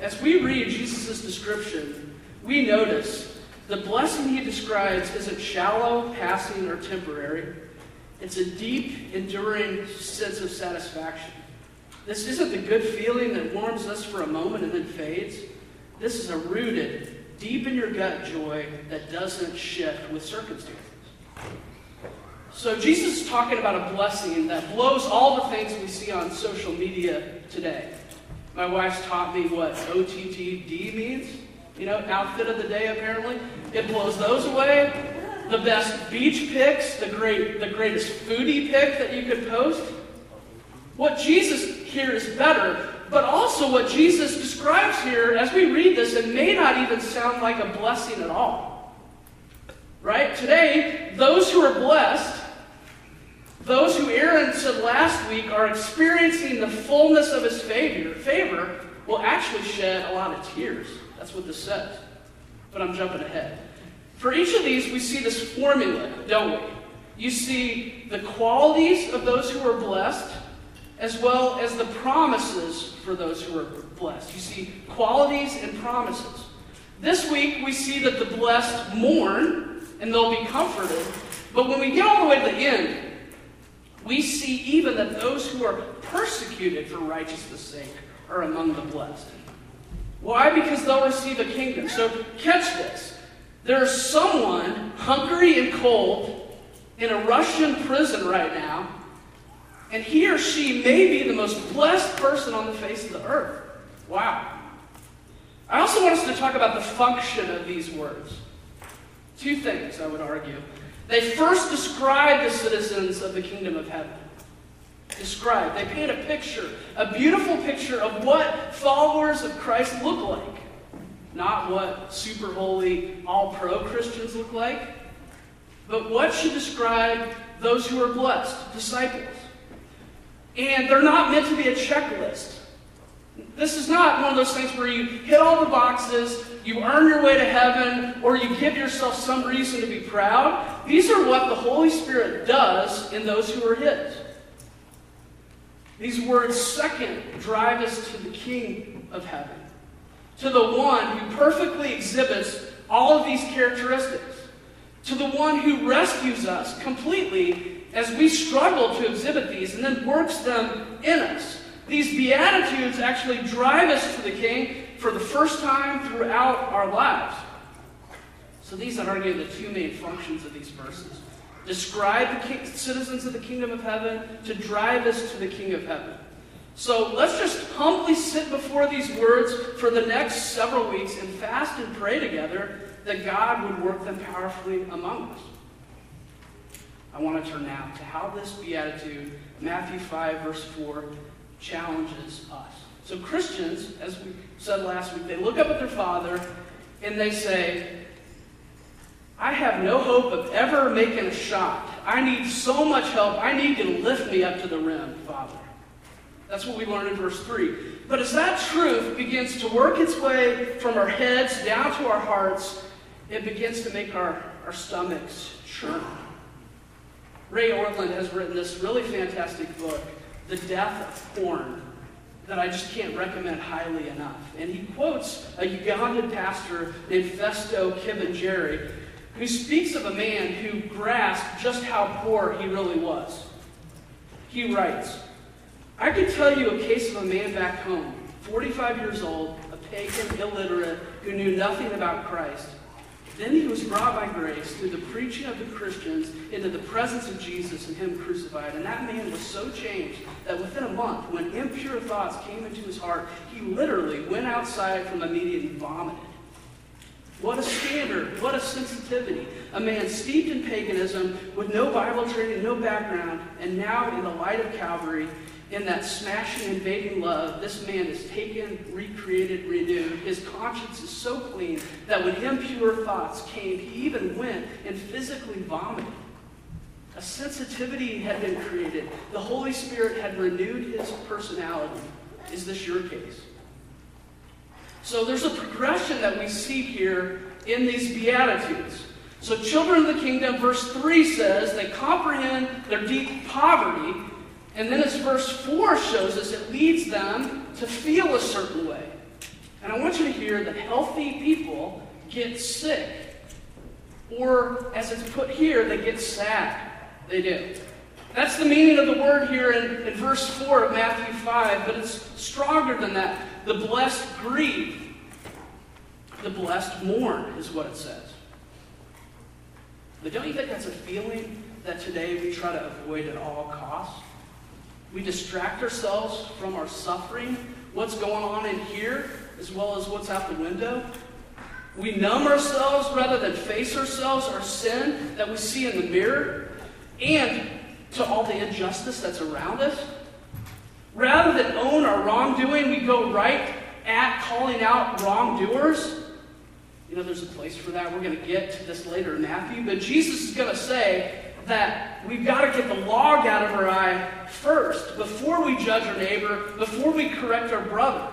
as 0.00 0.20
we 0.20 0.40
read 0.40 0.68
Jesus' 0.70 1.22
description, 1.22 2.20
we 2.42 2.66
notice 2.66 3.38
the 3.68 3.78
blessing 3.78 4.28
he 4.28 4.44
describes 4.44 5.14
isn't 5.14 5.40
shallow, 5.40 6.12
passing, 6.14 6.68
or 6.68 6.76
temporary. 6.76 7.54
It's 8.20 8.36
a 8.36 8.44
deep, 8.44 9.14
enduring 9.14 9.86
sense 9.86 10.40
of 10.40 10.50
satisfaction. 10.50 11.32
This 12.06 12.26
isn't 12.26 12.50
the 12.50 12.58
good 12.58 12.82
feeling 12.82 13.32
that 13.34 13.54
warms 13.54 13.86
us 13.86 14.04
for 14.04 14.22
a 14.22 14.26
moment 14.26 14.64
and 14.64 14.72
then 14.72 14.84
fades. 14.84 15.36
This 15.98 16.16
is 16.22 16.28
a 16.28 16.36
rooted, 16.36 17.38
deep 17.38 17.66
in 17.66 17.74
your 17.74 17.90
gut 17.90 18.24
joy 18.26 18.66
that 18.90 19.10
doesn't 19.10 19.56
shift 19.56 20.12
with 20.12 20.24
circumstances. 20.24 20.80
So 22.52 22.78
Jesus 22.78 23.22
is 23.22 23.28
talking 23.28 23.58
about 23.58 23.90
a 23.90 23.94
blessing 23.94 24.46
that 24.48 24.72
blows 24.74 25.06
all 25.06 25.36
the 25.36 25.48
things 25.48 25.72
we 25.80 25.88
see 25.88 26.12
on 26.12 26.30
social 26.30 26.72
media 26.72 27.40
today. 27.50 27.92
My 28.54 28.66
wife's 28.66 29.02
taught 29.06 29.34
me 29.34 29.48
what 29.48 29.74
OTTD 29.74 30.94
means. 30.94 31.26
You 31.78 31.86
know, 31.86 31.98
outfit 32.06 32.46
of 32.48 32.58
the 32.58 32.68
day 32.68 32.88
apparently. 32.96 33.40
It 33.72 33.88
blows 33.88 34.16
those 34.18 34.46
away. 34.46 34.92
The 35.50 35.58
best 35.58 36.10
beach 36.10 36.52
pics, 36.52 37.00
the 37.00 37.08
great 37.08 37.60
the 37.60 37.70
greatest 37.70 38.12
foodie 38.24 38.70
pic 38.70 38.98
that 38.98 39.12
you 39.12 39.24
could 39.24 39.48
post. 39.48 39.82
What 40.96 41.18
Jesus 41.18 41.76
here 41.76 42.12
is 42.12 42.26
better, 42.36 42.92
but 43.10 43.24
also 43.24 43.70
what 43.70 43.88
Jesus 43.88 44.36
describes 44.36 45.00
here 45.02 45.36
as 45.36 45.52
we 45.52 45.72
read 45.72 45.96
this, 45.96 46.14
it 46.14 46.34
may 46.34 46.54
not 46.54 46.78
even 46.78 47.00
sound 47.00 47.42
like 47.42 47.58
a 47.58 47.76
blessing 47.78 48.22
at 48.22 48.30
all. 48.30 48.94
Right? 50.02 50.36
Today, 50.36 51.12
those 51.16 51.50
who 51.50 51.60
are 51.60 51.74
blessed 51.74 52.44
those 53.64 53.96
who 53.96 54.10
Aaron 54.10 54.52
said 54.52 54.84
last 54.84 55.26
week 55.30 55.50
are 55.50 55.68
experiencing 55.68 56.60
the 56.60 56.68
fullness 56.68 57.32
of 57.32 57.42
his 57.42 57.62
favor, 57.62 58.14
favor 58.14 58.84
will 59.06 59.20
actually 59.20 59.62
shed 59.62 60.10
a 60.10 60.14
lot 60.14 60.38
of 60.38 60.54
tears. 60.54 60.86
That's 61.16 61.34
what 61.34 61.46
this 61.46 61.62
says. 61.62 61.98
But 62.72 62.82
I'm 62.82 62.94
jumping 62.94 63.22
ahead. 63.22 63.58
For 64.16 64.34
each 64.34 64.54
of 64.54 64.64
these, 64.64 64.92
we 64.92 64.98
see 64.98 65.22
this 65.22 65.54
formula, 65.54 66.12
don't 66.28 66.62
we? 66.62 66.68
You 67.16 67.30
see 67.30 68.06
the 68.10 68.18
qualities 68.18 69.12
of 69.14 69.24
those 69.24 69.50
who 69.50 69.60
are 69.68 69.78
blessed, 69.78 70.34
as 70.98 71.18
well 71.18 71.58
as 71.60 71.76
the 71.76 71.84
promises 71.86 72.94
for 73.04 73.14
those 73.14 73.42
who 73.42 73.58
are 73.58 73.64
blessed. 73.96 74.32
You 74.34 74.40
see 74.40 74.72
qualities 74.88 75.56
and 75.62 75.76
promises. 75.80 76.44
This 77.00 77.30
week, 77.30 77.64
we 77.64 77.72
see 77.72 77.98
that 78.00 78.18
the 78.18 78.36
blessed 78.36 78.94
mourn 78.94 79.86
and 80.00 80.12
they'll 80.12 80.30
be 80.30 80.46
comforted. 80.46 81.04
But 81.54 81.68
when 81.68 81.80
we 81.80 81.92
get 81.92 82.06
all 82.06 82.24
the 82.24 82.30
way 82.30 82.36
to 82.36 82.44
the 82.44 82.52
end, 82.52 83.12
we 84.04 84.22
see 84.22 84.56
even 84.62 84.96
that 84.96 85.20
those 85.20 85.50
who 85.50 85.64
are 85.64 85.80
persecuted 86.02 86.88
for 86.88 86.98
righteousness' 86.98 87.60
sake 87.60 87.92
are 88.28 88.42
among 88.42 88.74
the 88.74 88.82
blessed. 88.82 89.28
Why? 90.20 90.50
Because 90.50 90.84
they'll 90.84 91.04
receive 91.04 91.40
a 91.40 91.44
kingdom. 91.44 91.88
So 91.88 92.08
catch 92.38 92.74
this. 92.74 93.18
There's 93.64 93.90
someone 93.90 94.92
hungry 94.96 95.58
and 95.58 95.72
cold 95.80 96.56
in 96.98 97.10
a 97.10 97.24
Russian 97.24 97.76
prison 97.86 98.26
right 98.26 98.52
now, 98.54 98.88
and 99.94 100.02
he 100.02 100.28
or 100.28 100.38
she 100.38 100.82
may 100.82 101.06
be 101.06 101.22
the 101.22 101.32
most 101.32 101.72
blessed 101.72 102.16
person 102.16 102.52
on 102.52 102.66
the 102.66 102.72
face 102.72 103.04
of 103.04 103.12
the 103.12 103.24
earth. 103.28 103.62
Wow. 104.08 104.58
I 105.68 105.78
also 105.78 106.02
want 106.02 106.18
us 106.18 106.26
to 106.26 106.34
talk 106.34 106.56
about 106.56 106.74
the 106.74 106.80
function 106.80 107.48
of 107.48 107.64
these 107.64 107.92
words. 107.92 108.40
Two 109.38 109.54
things, 109.54 110.00
I 110.00 110.08
would 110.08 110.20
argue. 110.20 110.60
They 111.06 111.30
first 111.36 111.70
describe 111.70 112.42
the 112.42 112.50
citizens 112.50 113.22
of 113.22 113.34
the 113.34 113.42
kingdom 113.42 113.76
of 113.76 113.88
heaven. 113.88 114.10
Describe. 115.10 115.76
They 115.76 115.84
paint 115.84 116.10
a 116.10 116.24
picture, 116.24 116.70
a 116.96 117.12
beautiful 117.12 117.56
picture 117.58 118.00
of 118.00 118.24
what 118.24 118.74
followers 118.74 119.42
of 119.42 119.56
Christ 119.58 120.02
look 120.02 120.28
like. 120.28 120.60
Not 121.34 121.70
what 121.70 122.12
super 122.12 122.52
holy, 122.52 123.22
all 123.28 123.54
pro 123.54 123.84
Christians 123.84 124.34
look 124.34 124.52
like, 124.52 124.88
but 125.86 126.10
what 126.10 126.34
should 126.34 126.52
describe 126.52 127.28
those 127.60 127.86
who 127.86 128.02
are 128.02 128.12
blessed, 128.12 128.72
disciples. 128.72 129.33
And 130.56 130.88
they're 130.88 131.02
not 131.02 131.30
meant 131.30 131.48
to 131.48 131.56
be 131.56 131.68
a 131.68 131.74
checklist. 131.74 132.58
This 133.56 133.76
is 133.76 133.88
not 133.88 134.22
one 134.22 134.30
of 134.30 134.36
those 134.36 134.54
things 134.54 134.76
where 134.76 134.86
you 134.86 135.04
hit 135.06 135.40
all 135.40 135.64
the 135.64 135.70
boxes, 135.70 136.44
you 136.64 136.82
earn 136.82 137.08
your 137.08 137.22
way 137.22 137.36
to 137.36 137.44
heaven, 137.44 138.22
or 138.22 138.36
you 138.36 138.54
give 138.56 138.76
yourself 138.76 139.14
some 139.14 139.44
reason 139.44 139.80
to 139.80 139.86
be 139.86 140.00
proud. 140.00 140.86
These 140.86 141.10
are 141.10 141.28
what 141.28 141.48
the 141.48 141.54
Holy 141.54 141.90
Spirit 141.90 142.46
does 142.46 143.12
in 143.12 143.26
those 143.26 143.52
who 143.52 143.68
are 143.68 143.74
His. 143.74 144.16
These 145.98 146.20
words, 146.22 146.60
second, 146.60 147.22
drive 147.40 147.80
us 147.80 148.10
to 148.12 148.22
the 148.22 148.30
King 148.30 149.08
of 149.12 149.24
heaven, 149.24 149.56
to 150.38 150.50
the 150.50 150.72
one 150.72 151.18
who 151.18 151.36
perfectly 151.36 151.92
exhibits 151.92 152.66
all 152.90 153.18
of 153.18 153.26
these 153.26 153.42
characteristics, 153.44 154.36
to 155.04 155.14
the 155.14 155.28
one 155.28 155.58
who 155.60 155.88
rescues 155.88 156.46
us 156.46 156.80
completely 156.82 157.73
as 157.94 158.10
we 158.16 158.28
struggle 158.28 158.94
to 158.96 159.08
exhibit 159.08 159.48
these 159.48 159.74
and 159.74 159.84
then 159.84 160.06
works 160.06 160.38
them 160.38 160.98
in 161.02 161.20
us. 161.20 161.62
These 161.86 162.10
Beatitudes 162.10 162.98
actually 162.98 163.38
drive 163.38 163.88
us 163.88 164.14
to 164.16 164.22
the 164.22 164.32
King 164.32 164.84
for 164.98 165.10
the 165.10 165.20
first 165.20 165.60
time 165.60 166.06
throughout 166.08 166.72
our 166.72 166.92
lives. 166.92 167.36
So 168.62 168.76
these, 168.76 168.98
argue, 168.98 169.34
the 169.34 169.52
two 169.52 169.70
main 169.70 169.92
functions 169.92 170.44
of 170.44 170.54
these 170.54 170.70
verses. 170.70 171.20
Describe 171.66 172.42
the 172.42 172.48
king, 172.48 172.66
citizens 172.66 173.24
of 173.24 173.32
the 173.32 173.38
kingdom 173.38 173.70
of 173.70 173.82
heaven 173.82 174.22
to 174.44 174.54
drive 174.54 175.06
us 175.06 175.32
to 175.32 175.38
the 175.38 175.48
King 175.48 175.74
of 175.74 175.86
heaven. 175.86 176.14
So 176.74 177.14
let's 177.14 177.38
just 177.38 177.70
humbly 177.72 178.14
sit 178.14 178.50
before 178.50 178.86
these 178.88 179.10
words 179.12 179.54
for 179.78 179.90
the 179.90 180.02
next 180.02 180.52
several 180.52 180.90
weeks 180.90 181.18
and 181.18 181.28
fast 181.34 181.78
and 181.78 181.94
pray 181.96 182.18
together 182.18 182.80
that 183.04 183.24
God 183.24 183.62
would 183.62 183.84
work 183.84 184.04
them 184.04 184.18
powerfully 184.18 184.82
among 184.90 185.30
us. 185.30 185.40
I 187.14 187.20
want 187.20 187.44
to 187.44 187.50
turn 187.50 187.64
now 187.64 187.92
to 187.96 188.04
how 188.04 188.32
this 188.34 188.54
beatitude, 188.54 189.32
Matthew 189.60 190.00
5, 190.00 190.40
verse 190.40 190.64
4, 190.64 191.04
challenges 191.60 192.46
us. 192.52 192.72
So 193.04 193.18
Christians, 193.18 193.92
as 194.00 194.18
we 194.24 194.34
said 194.58 194.82
last 194.84 195.14
week, 195.14 195.28
they 195.28 195.36
look 195.36 195.56
up 195.58 195.68
at 195.68 195.78
their 195.78 195.88
Father 195.88 196.44
and 197.02 197.20
they 197.20 197.30
say, 197.30 198.00
I 199.38 199.52
have 199.52 199.84
no 199.84 199.98
hope 199.98 200.32
of 200.32 200.52
ever 200.52 200.90
making 200.90 201.26
a 201.26 201.34
shot. 201.34 201.88
I 202.04 202.20
need 202.20 202.48
so 202.48 202.84
much 202.84 203.10
help. 203.12 203.38
I 203.42 203.52
need 203.52 203.78
you 203.78 203.84
to 203.84 204.02
lift 204.02 204.30
me 204.32 204.42
up 204.42 204.60
to 204.62 204.68
the 204.68 204.78
rim, 204.78 205.14
Father. 205.26 205.58
That's 206.48 206.66
what 206.66 206.76
we 206.76 206.84
learn 206.84 207.06
in 207.06 207.14
verse 207.14 207.44
3. 207.44 207.74
But 208.08 208.18
as 208.18 208.32
that 208.32 208.60
truth 208.60 209.16
begins 209.16 209.60
to 209.60 209.68
work 209.68 209.98
its 209.98 210.18
way 210.20 210.78
from 210.78 210.96
our 210.96 211.08
heads 211.08 211.64
down 211.64 211.96
to 211.98 212.08
our 212.08 212.20
hearts, 212.20 212.84
it 213.30 213.44
begins 213.44 213.82
to 213.82 213.90
make 213.92 214.14
our, 214.14 214.42
our 214.66 214.72
stomachs 214.72 215.54
churn. 215.66 216.02
Ray 217.54 217.70
Ortlund 217.70 218.10
has 218.10 218.32
written 218.32 218.56
this 218.56 218.80
really 218.80 219.04
fantastic 219.04 219.78
book, 219.78 220.00
The 220.48 220.56
Death 220.56 221.00
of 221.36 221.40
Porn 221.40 221.82
that 222.48 222.58
I 222.58 222.66
just 222.66 222.90
can't 222.90 223.16
recommend 223.16 223.60
highly 223.60 224.08
enough. 224.08 224.40
And 224.58 224.68
he 224.68 224.92
quotes 224.94 225.46
a 225.56 225.64
Ugandan 225.64 226.32
pastor 226.32 226.96
named 227.08 227.30
Festo 227.30 227.96
Kivengere, 228.00 228.90
who 229.38 229.46
speaks 229.46 229.94
of 229.94 230.06
a 230.06 230.10
man 230.10 230.52
who 230.54 230.80
grasped 230.88 231.62
just 231.62 231.84
how 231.84 232.20
poor 232.24 232.58
he 232.60 232.66
really 232.66 232.98
was. 232.98 233.46
He 234.48 234.74
writes, 234.74 235.20
I 235.96 236.10
could 236.10 236.30
tell 236.30 236.58
you 236.58 236.70
a 236.70 236.78
case 236.78 237.14
of 237.14 237.22
a 237.22 237.24
man 237.24 237.54
back 237.54 237.82
home, 237.82 238.14
45 238.40 238.98
years 238.98 239.22
old, 239.22 239.60
a 239.70 239.76
pagan, 239.76 240.40
illiterate, 240.40 240.98
who 241.22 241.32
knew 241.32 241.56
nothing 241.56 241.92
about 241.92 242.26
Christ, 242.26 242.66
then 243.36 243.52
he 243.52 243.66
was 243.66 243.82
brought 243.82 244.14
by 244.14 244.32
grace 244.32 244.74
through 244.76 244.90
the 244.90 245.04
preaching 245.06 245.46
of 245.46 245.58
the 245.58 245.64
Christians 245.66 246.30
into 246.52 246.68
the 246.68 246.78
presence 246.78 247.28
of 247.28 247.40
Jesus 247.40 247.88
and 247.88 247.96
him 247.96 248.18
crucified. 248.18 248.74
And 248.74 248.84
that 248.84 249.12
man 249.12 249.30
was 249.32 249.40
so 249.40 249.70
changed 249.70 250.20
that 250.46 250.58
within 250.58 250.84
a 250.84 250.90
month, 250.90 251.30
when 251.30 251.52
impure 251.52 251.98
thoughts 252.00 252.36
came 252.46 252.64
into 252.64 252.80
his 252.82 252.98
heart, 252.98 253.28
he 253.52 253.60
literally 253.60 254.24
went 254.26 254.46
outside 254.46 255.06
from 255.06 255.18
the 255.18 255.26
media 255.26 255.68
and 255.68 255.78
vomited. 255.78 256.20
What 257.40 257.58
a 257.58 257.62
standard, 257.62 258.40
what 258.40 258.54
a 258.54 258.60
sensitivity. 258.60 259.46
A 259.72 259.80
man 259.80 260.08
steeped 260.08 260.48
in 260.48 260.62
paganism 260.62 261.36
with 261.56 261.74
no 261.74 261.92
Bible 261.92 262.26
training, 262.30 262.62
no 262.62 262.76
background, 262.76 263.40
and 263.60 263.76
now 263.76 264.16
in 264.16 264.22
the 264.22 264.30
light 264.30 264.64
of 264.64 264.72
Calvary, 264.74 265.28
in 265.74 265.84
that 265.86 266.04
smashing, 266.04 266.74
invading 266.74 267.20
love, 267.20 267.60
this 267.60 267.84
man 267.86 268.06
is 268.06 268.28
taken, 268.30 268.78
recreated, 268.92 269.66
renewed. 269.66 270.20
His 270.20 270.46
conscience 270.48 271.02
is 271.02 271.10
so 271.10 271.40
clean 271.40 271.80
that 272.06 272.24
when 272.24 272.36
impure 272.36 273.04
thoughts 273.04 273.42
came, 273.42 273.78
he 273.78 274.06
even 274.06 274.36
went 274.38 274.66
and 274.86 274.96
physically 274.96 275.62
vomited. 275.62 276.12
A 277.16 277.22
sensitivity 277.22 278.18
had 278.18 278.40
been 278.40 278.60
created. 278.62 279.10
The 279.32 279.40
Holy 279.40 279.72
Spirit 279.72 280.20
had 280.20 280.38
renewed 280.38 280.94
his 280.98 281.10
personality. 281.28 282.00
Is 282.52 282.64
this 282.64 282.86
your 282.86 283.08
case? 283.08 283.40
So 285.02 285.24
there's 285.24 285.44
a 285.44 285.50
progression 285.50 286.20
that 286.20 286.38
we 286.38 286.48
see 286.48 286.82
here 286.82 287.42
in 287.66 287.86
these 287.86 288.14
Beatitudes. 288.14 289.02
So, 289.40 289.58
children 289.58 290.06
of 290.06 290.14
the 290.14 290.20
kingdom, 290.22 290.56
verse 290.56 290.90
3 290.92 291.22
says 291.22 291.74
they 291.74 291.90
comprehend 291.90 292.66
their 292.88 293.06
deep 293.06 293.46
poverty 293.46 294.18
and 294.76 294.90
then 294.90 295.02
as 295.02 295.16
verse 295.16 295.48
4 295.48 295.96
shows 295.96 296.36
us, 296.36 296.52
it 296.52 296.72
leads 296.72 297.10
them 297.10 297.66
to 297.76 297.86
feel 297.86 298.34
a 298.34 298.40
certain 298.40 298.88
way. 298.88 299.08
And 299.82 299.92
I 299.92 299.98
want 299.98 300.18
you 300.18 300.24
to 300.24 300.32
hear 300.32 300.64
that 300.64 300.76
healthy 300.76 301.34
people 301.34 302.02
get 302.28 302.60
sick. 302.60 303.08
Or, 304.36 304.92
as 304.94 305.12
it's 305.12 305.28
put 305.30 305.50
here, 305.50 305.86
they 305.88 305.98
get 305.98 306.18
sad. 306.18 306.90
They 307.28 307.42
do. 307.42 307.74
That's 308.34 308.56
the 308.56 308.64
meaning 308.64 308.98
of 308.98 309.06
the 309.06 309.22
word 309.22 309.48
here 309.48 309.70
in, 309.70 310.08
in 310.08 310.14
verse 310.14 310.48
4 310.64 310.84
of 310.84 310.92
Matthew 310.92 311.32
5, 311.34 311.86
but 311.86 311.96
it's 311.96 312.22
stronger 312.40 312.96
than 312.98 313.14
that. 313.14 313.42
The 313.64 313.74
blessed 313.74 314.26
grieve, 314.40 315.14
the 316.42 316.50
blessed 316.50 317.04
mourn, 317.04 317.54
is 317.58 317.70
what 317.70 317.86
it 317.86 317.96
says. 317.96 318.32
But 320.22 320.32
don't 320.32 320.48
you 320.48 320.54
think 320.54 320.68
that's 320.68 320.86
a 320.86 320.90
feeling 320.90 321.62
that 321.84 322.00
today 322.00 322.40
we 322.40 322.52
try 322.52 322.72
to 322.72 322.86
avoid 322.86 323.28
at 323.28 323.36
all 323.36 323.70
costs? 323.72 324.23
We 325.14 325.22
distract 325.22 325.80
ourselves 325.80 326.50
from 326.58 326.74
our 326.74 326.88
suffering, 326.88 327.56
what's 327.92 328.18
going 328.18 328.42
on 328.42 328.66
in 328.66 328.80
here, 328.80 329.30
as 329.60 329.70
well 329.70 329.96
as 329.96 330.08
what's 330.08 330.28
out 330.28 330.48
the 330.48 330.60
window. 330.60 331.06
We 331.96 332.16
numb 332.16 332.48
ourselves 332.48 333.08
rather 333.16 333.38
than 333.38 333.52
face 333.52 333.96
ourselves, 333.96 334.48
our 334.48 334.60
sin 334.60 335.36
that 335.36 335.48
we 335.48 335.56
see 335.56 335.88
in 335.88 336.00
the 336.00 336.08
mirror, 336.08 336.72
and 337.22 337.68
to 338.14 338.24
all 338.24 338.42
the 338.42 338.66
injustice 338.66 339.20
that's 339.20 339.40
around 339.40 339.80
us. 339.80 340.04
Rather 341.14 341.62
than 341.62 341.76
own 341.76 342.04
our 342.04 342.24
wrongdoing, 342.24 342.90
we 342.90 343.06
go 343.06 343.32
right 343.32 343.72
at 344.04 344.42
calling 344.42 344.82
out 344.82 345.22
wrongdoers. 345.22 346.22
You 347.08 347.14
know, 347.14 347.22
there's 347.22 347.44
a 347.44 347.46
place 347.46 347.76
for 347.76 347.92
that. 347.92 348.12
We're 348.12 348.20
going 348.20 348.36
to 348.36 348.46
get 348.46 348.72
to 348.72 348.84
this 348.84 349.06
later 349.06 349.36
in 349.36 349.42
Matthew. 349.42 349.86
But 349.86 350.00
Jesus 350.00 350.48
is 350.48 350.56
going 350.56 350.70
to 350.70 350.76
say 350.76 351.43
that 351.66 352.26
we've 352.26 352.44
got 352.44 352.62
to 352.62 352.78
get 352.78 352.88
the 352.88 353.06
log 353.06 353.46
out 353.46 353.64
of 353.64 353.72
our 353.72 353.88
eye 353.88 354.30
first 354.48 355.16
before 355.16 355.64
we 355.64 355.76
judge 355.84 356.04
our 356.04 356.16
neighbor, 356.16 356.72
before 356.78 357.12
we 357.12 357.28
correct 357.28 357.72
our 357.72 357.84
brother. 357.84 358.28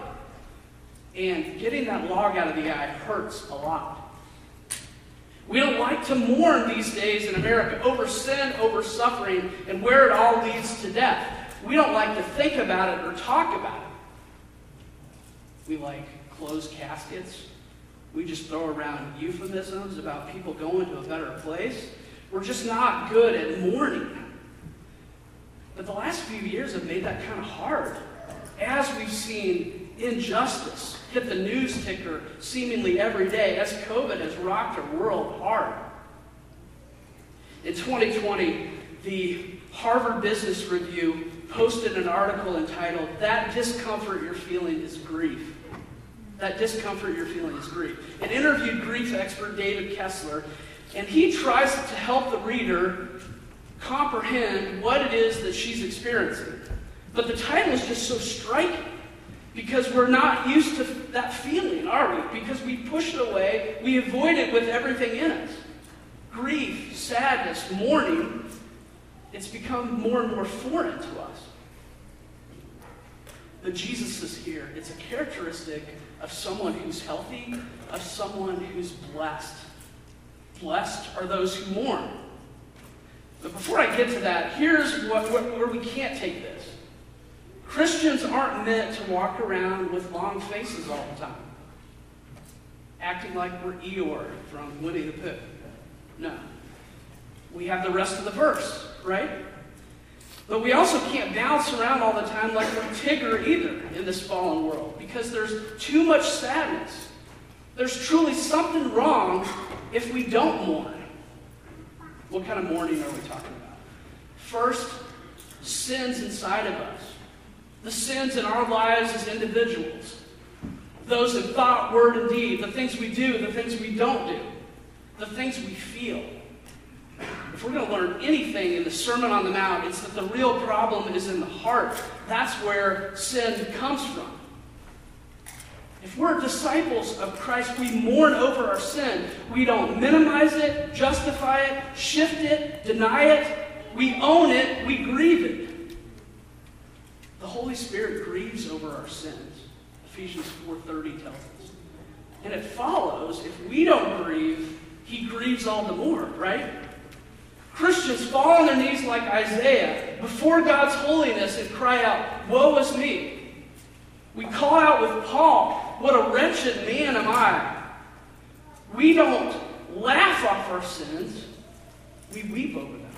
And 1.15 1.59
getting 1.59 1.85
that 1.85 2.09
log 2.09 2.37
out 2.37 2.47
of 2.47 2.55
the 2.55 2.69
eye 2.69 2.87
hurts 2.87 3.49
a 3.49 3.55
lot. 3.55 4.01
We 5.47 5.59
don't 5.59 5.79
like 5.79 6.05
to 6.05 6.15
mourn 6.15 6.69
these 6.69 6.95
days 6.95 7.27
in 7.27 7.35
America 7.35 7.83
over 7.83 8.07
sin, 8.07 8.53
over 8.61 8.81
suffering, 8.81 9.51
and 9.67 9.81
where 9.81 10.05
it 10.05 10.13
all 10.13 10.41
leads 10.43 10.81
to 10.81 10.91
death. 10.91 11.27
We 11.65 11.75
don't 11.75 11.93
like 11.93 12.15
to 12.15 12.23
think 12.23 12.55
about 12.55 12.97
it 12.97 13.05
or 13.05 13.13
talk 13.17 13.59
about 13.59 13.81
it. 13.81 13.87
We 15.67 15.77
like 15.77 16.07
closed 16.37 16.71
caskets. 16.71 17.47
We 18.13 18.25
just 18.25 18.47
throw 18.47 18.69
around 18.69 19.19
euphemisms 19.19 19.97
about 19.97 20.31
people 20.31 20.53
going 20.53 20.85
to 20.87 20.97
a 20.97 21.03
better 21.03 21.31
place. 21.43 21.91
We're 22.31 22.43
just 22.43 22.65
not 22.65 23.09
good 23.09 23.35
at 23.35 23.59
mourning. 23.59 24.17
But 25.75 25.85
the 25.85 25.91
last 25.91 26.21
few 26.21 26.39
years 26.39 26.73
have 26.73 26.85
made 26.85 27.03
that 27.03 27.23
kind 27.25 27.39
of 27.39 27.45
hard. 27.45 27.97
As 28.59 28.93
we've 28.97 29.11
seen 29.11 29.89
injustice 29.97 30.97
hit 31.11 31.27
the 31.27 31.35
news 31.35 31.83
ticker 31.83 32.21
seemingly 32.39 32.99
every 32.99 33.29
day, 33.29 33.57
as 33.57 33.73
COVID 33.85 34.19
has 34.21 34.35
rocked 34.37 34.79
our 34.79 34.95
world 34.95 35.39
hard. 35.39 35.73
In 37.63 37.73
2020, 37.73 38.69
the 39.03 39.45
Harvard 39.71 40.21
Business 40.21 40.65
Review 40.67 41.31
posted 41.49 41.97
an 41.97 42.07
article 42.07 42.55
entitled, 42.57 43.09
That 43.19 43.53
Discomfort 43.53 44.23
You're 44.23 44.33
Feeling 44.33 44.81
is 44.81 44.97
Grief. 44.97 45.55
That 46.41 46.57
discomfort 46.57 47.15
you're 47.15 47.27
feeling 47.27 47.55
is 47.55 47.67
grief. 47.67 48.19
It 48.19 48.31
interviewed 48.31 48.81
grief 48.81 49.13
expert 49.13 49.55
David 49.55 49.95
Kessler, 49.95 50.43
and 50.95 51.07
he 51.07 51.31
tries 51.31 51.73
to 51.73 51.95
help 51.95 52.31
the 52.31 52.37
reader 52.39 53.09
comprehend 53.79 54.81
what 54.81 55.01
it 55.01 55.13
is 55.13 55.41
that 55.41 55.53
she's 55.53 55.83
experiencing. 55.83 56.61
But 57.13 57.27
the 57.27 57.35
title 57.35 57.73
is 57.73 57.85
just 57.87 58.07
so 58.07 58.17
striking 58.17 58.85
because 59.53 59.91
we're 59.93 60.07
not 60.07 60.47
used 60.47 60.77
to 60.77 60.83
that 61.11 61.33
feeling, 61.33 61.87
are 61.87 62.15
we? 62.15 62.39
Because 62.39 62.61
we 62.61 62.77
push 62.77 63.13
it 63.13 63.21
away, 63.21 63.77
we 63.83 63.97
avoid 63.97 64.37
it 64.37 64.53
with 64.53 64.69
everything 64.69 65.17
in 65.17 65.31
us. 65.31 65.51
Grief, 66.31 66.95
sadness, 66.95 67.69
mourning, 67.71 68.45
it's 69.33 69.47
become 69.47 69.99
more 69.99 70.23
and 70.23 70.33
more 70.33 70.45
foreign 70.45 70.97
to 70.97 71.21
us. 71.21 71.47
But 73.63 73.75
Jesus 73.75 74.23
is 74.23 74.37
here. 74.37 74.69
It's 74.75 74.89
a 74.89 74.95
characteristic 74.95 75.83
of 76.21 76.31
someone 76.31 76.73
who's 76.73 77.03
healthy, 77.05 77.55
of 77.91 78.01
someone 78.01 78.55
who's 78.55 78.91
blessed. 78.91 79.55
Blessed 80.61 81.09
are 81.17 81.25
those 81.25 81.55
who 81.55 81.73
mourn. 81.73 82.07
But 83.41 83.53
before 83.53 83.79
I 83.79 83.95
get 83.97 84.09
to 84.09 84.19
that, 84.19 84.53
here's 84.53 85.05
what, 85.05 85.31
what, 85.31 85.43
where 85.57 85.67
we 85.67 85.79
can't 85.79 86.17
take 86.17 86.43
this. 86.43 86.69
Christians 87.67 88.23
aren't 88.23 88.65
meant 88.65 88.95
to 88.97 89.11
walk 89.11 89.39
around 89.39 89.91
with 89.91 90.11
long 90.11 90.39
faces 90.41 90.89
all 90.89 91.05
the 91.13 91.21
time, 91.21 91.41
acting 92.99 93.33
like 93.33 93.51
we're 93.63 93.73
Eeyore 93.73 94.27
from 94.51 94.81
Winnie 94.81 95.03
the 95.03 95.13
Pooh. 95.13 95.37
No. 96.19 96.37
We 97.53 97.65
have 97.67 97.83
the 97.83 97.89
rest 97.89 98.19
of 98.19 98.25
the 98.25 98.31
verse, 98.31 98.87
right? 99.03 99.29
But 100.47 100.61
we 100.61 100.73
also 100.73 100.99
can't 101.11 101.33
bounce 101.33 101.73
around 101.73 102.01
all 102.01 102.13
the 102.13 102.27
time 102.27 102.53
like 102.53 102.67
we're 102.73 102.81
Tigger 102.93 103.47
either 103.47 103.81
in 103.95 104.05
this 104.05 104.21
fallen 104.21 104.65
world 104.67 104.95
because 104.99 105.31
there's 105.31 105.53
too 105.81 106.03
much 106.03 106.27
sadness. 106.29 107.07
There's 107.75 108.05
truly 108.05 108.33
something 108.33 108.93
wrong 108.93 109.47
if 109.91 110.13
we 110.13 110.23
don't 110.23 110.67
mourn. 110.67 110.93
What 112.29 112.45
kind 112.45 112.59
of 112.59 112.71
mourning 112.71 113.03
are 113.03 113.09
we 113.09 113.19
talking 113.27 113.53
about? 113.57 113.77
First, 114.37 114.91
sins 115.61 116.21
inside 116.21 116.67
of 116.67 116.73
us. 116.73 117.01
The 117.83 117.91
sins 117.91 118.37
in 118.37 118.45
our 118.45 118.69
lives 118.69 119.13
as 119.13 119.27
individuals. 119.27 120.21
Those 121.05 121.35
in 121.35 121.43
thought, 121.53 121.93
word, 121.93 122.15
and 122.15 122.29
deed. 122.29 122.63
The 122.63 122.71
things 122.71 122.97
we 122.97 123.13
do, 123.13 123.37
the 123.39 123.51
things 123.51 123.79
we 123.79 123.95
don't 123.95 124.27
do. 124.27 124.39
The 125.19 125.25
things 125.25 125.57
we 125.57 125.73
feel. 125.73 126.23
If 127.53 127.63
we're 127.63 127.71
going 127.71 127.85
to 127.85 127.91
learn 127.91 128.21
anything 128.21 128.73
in 128.73 128.83
the 128.83 128.91
Sermon 128.91 129.31
on 129.31 129.43
the 129.43 129.51
Mount, 129.51 129.85
it's 129.85 130.01
that 130.01 130.15
the 130.15 130.23
real 130.33 130.59
problem 130.61 131.13
is 131.13 131.27
in 131.27 131.39
the 131.39 131.45
heart. 131.45 132.01
That's 132.27 132.53
where 132.63 133.15
sin 133.15 133.71
comes 133.73 134.05
from. 134.07 134.40
If 136.03 136.17
we're 136.17 136.39
disciples 136.39 137.17
of 137.19 137.39
Christ, 137.39 137.77
we 137.79 137.91
mourn 137.91 138.33
over 138.33 138.65
our 138.65 138.79
sin. 138.79 139.25
We 139.53 139.65
don't 139.65 139.99
minimize 139.99 140.53
it, 140.53 140.93
justify 140.93 141.61
it, 141.61 141.83
shift 141.95 142.39
it, 142.39 142.83
deny 142.83 143.25
it. 143.25 143.67
We 143.95 144.15
own 144.15 144.51
it, 144.51 144.85
we 144.87 144.97
grieve 144.97 145.45
it. 145.45 145.97
The 147.39 147.47
Holy 147.47 147.75
Spirit 147.75 148.25
grieves 148.25 148.69
over 148.69 148.89
our 148.95 149.07
sins. 149.07 149.59
Ephesians 150.05 150.45
4:30 150.67 151.21
tells 151.21 151.35
us. 151.35 151.71
And 152.43 152.53
it 152.53 152.63
follows 152.63 153.45
if 153.45 153.67
we 153.67 153.83
don't 153.83 154.23
grieve, 154.23 154.79
he 155.05 155.25
grieves 155.25 155.67
all 155.67 155.83
the 155.83 155.93
more, 155.93 156.25
right? 156.37 156.65
Christians 157.73 158.25
fall 158.25 158.59
on 158.59 158.65
their 158.65 158.75
knees 158.75 159.03
like 159.03 159.23
Isaiah 159.23 160.17
before 160.21 160.61
God's 160.61 160.95
holiness 160.95 161.57
and 161.59 161.69
cry 161.71 162.03
out, 162.03 162.47
Woe 162.49 162.77
is 162.77 162.95
me. 162.97 163.39
We 164.35 164.45
call 164.45 164.75
out 164.75 165.01
with 165.01 165.25
Paul, 165.25 165.90
What 166.01 166.15
a 166.15 166.33
wretched 166.33 166.87
man 166.87 167.15
am 167.15 167.27
I. 167.27 167.79
We 168.95 169.13
don't 169.13 169.55
laugh 169.95 170.43
off 170.45 170.71
our 170.71 170.83
sins, 170.83 171.45
we 172.33 172.41
weep 172.43 172.75
over 172.75 172.91
them. 172.91 173.11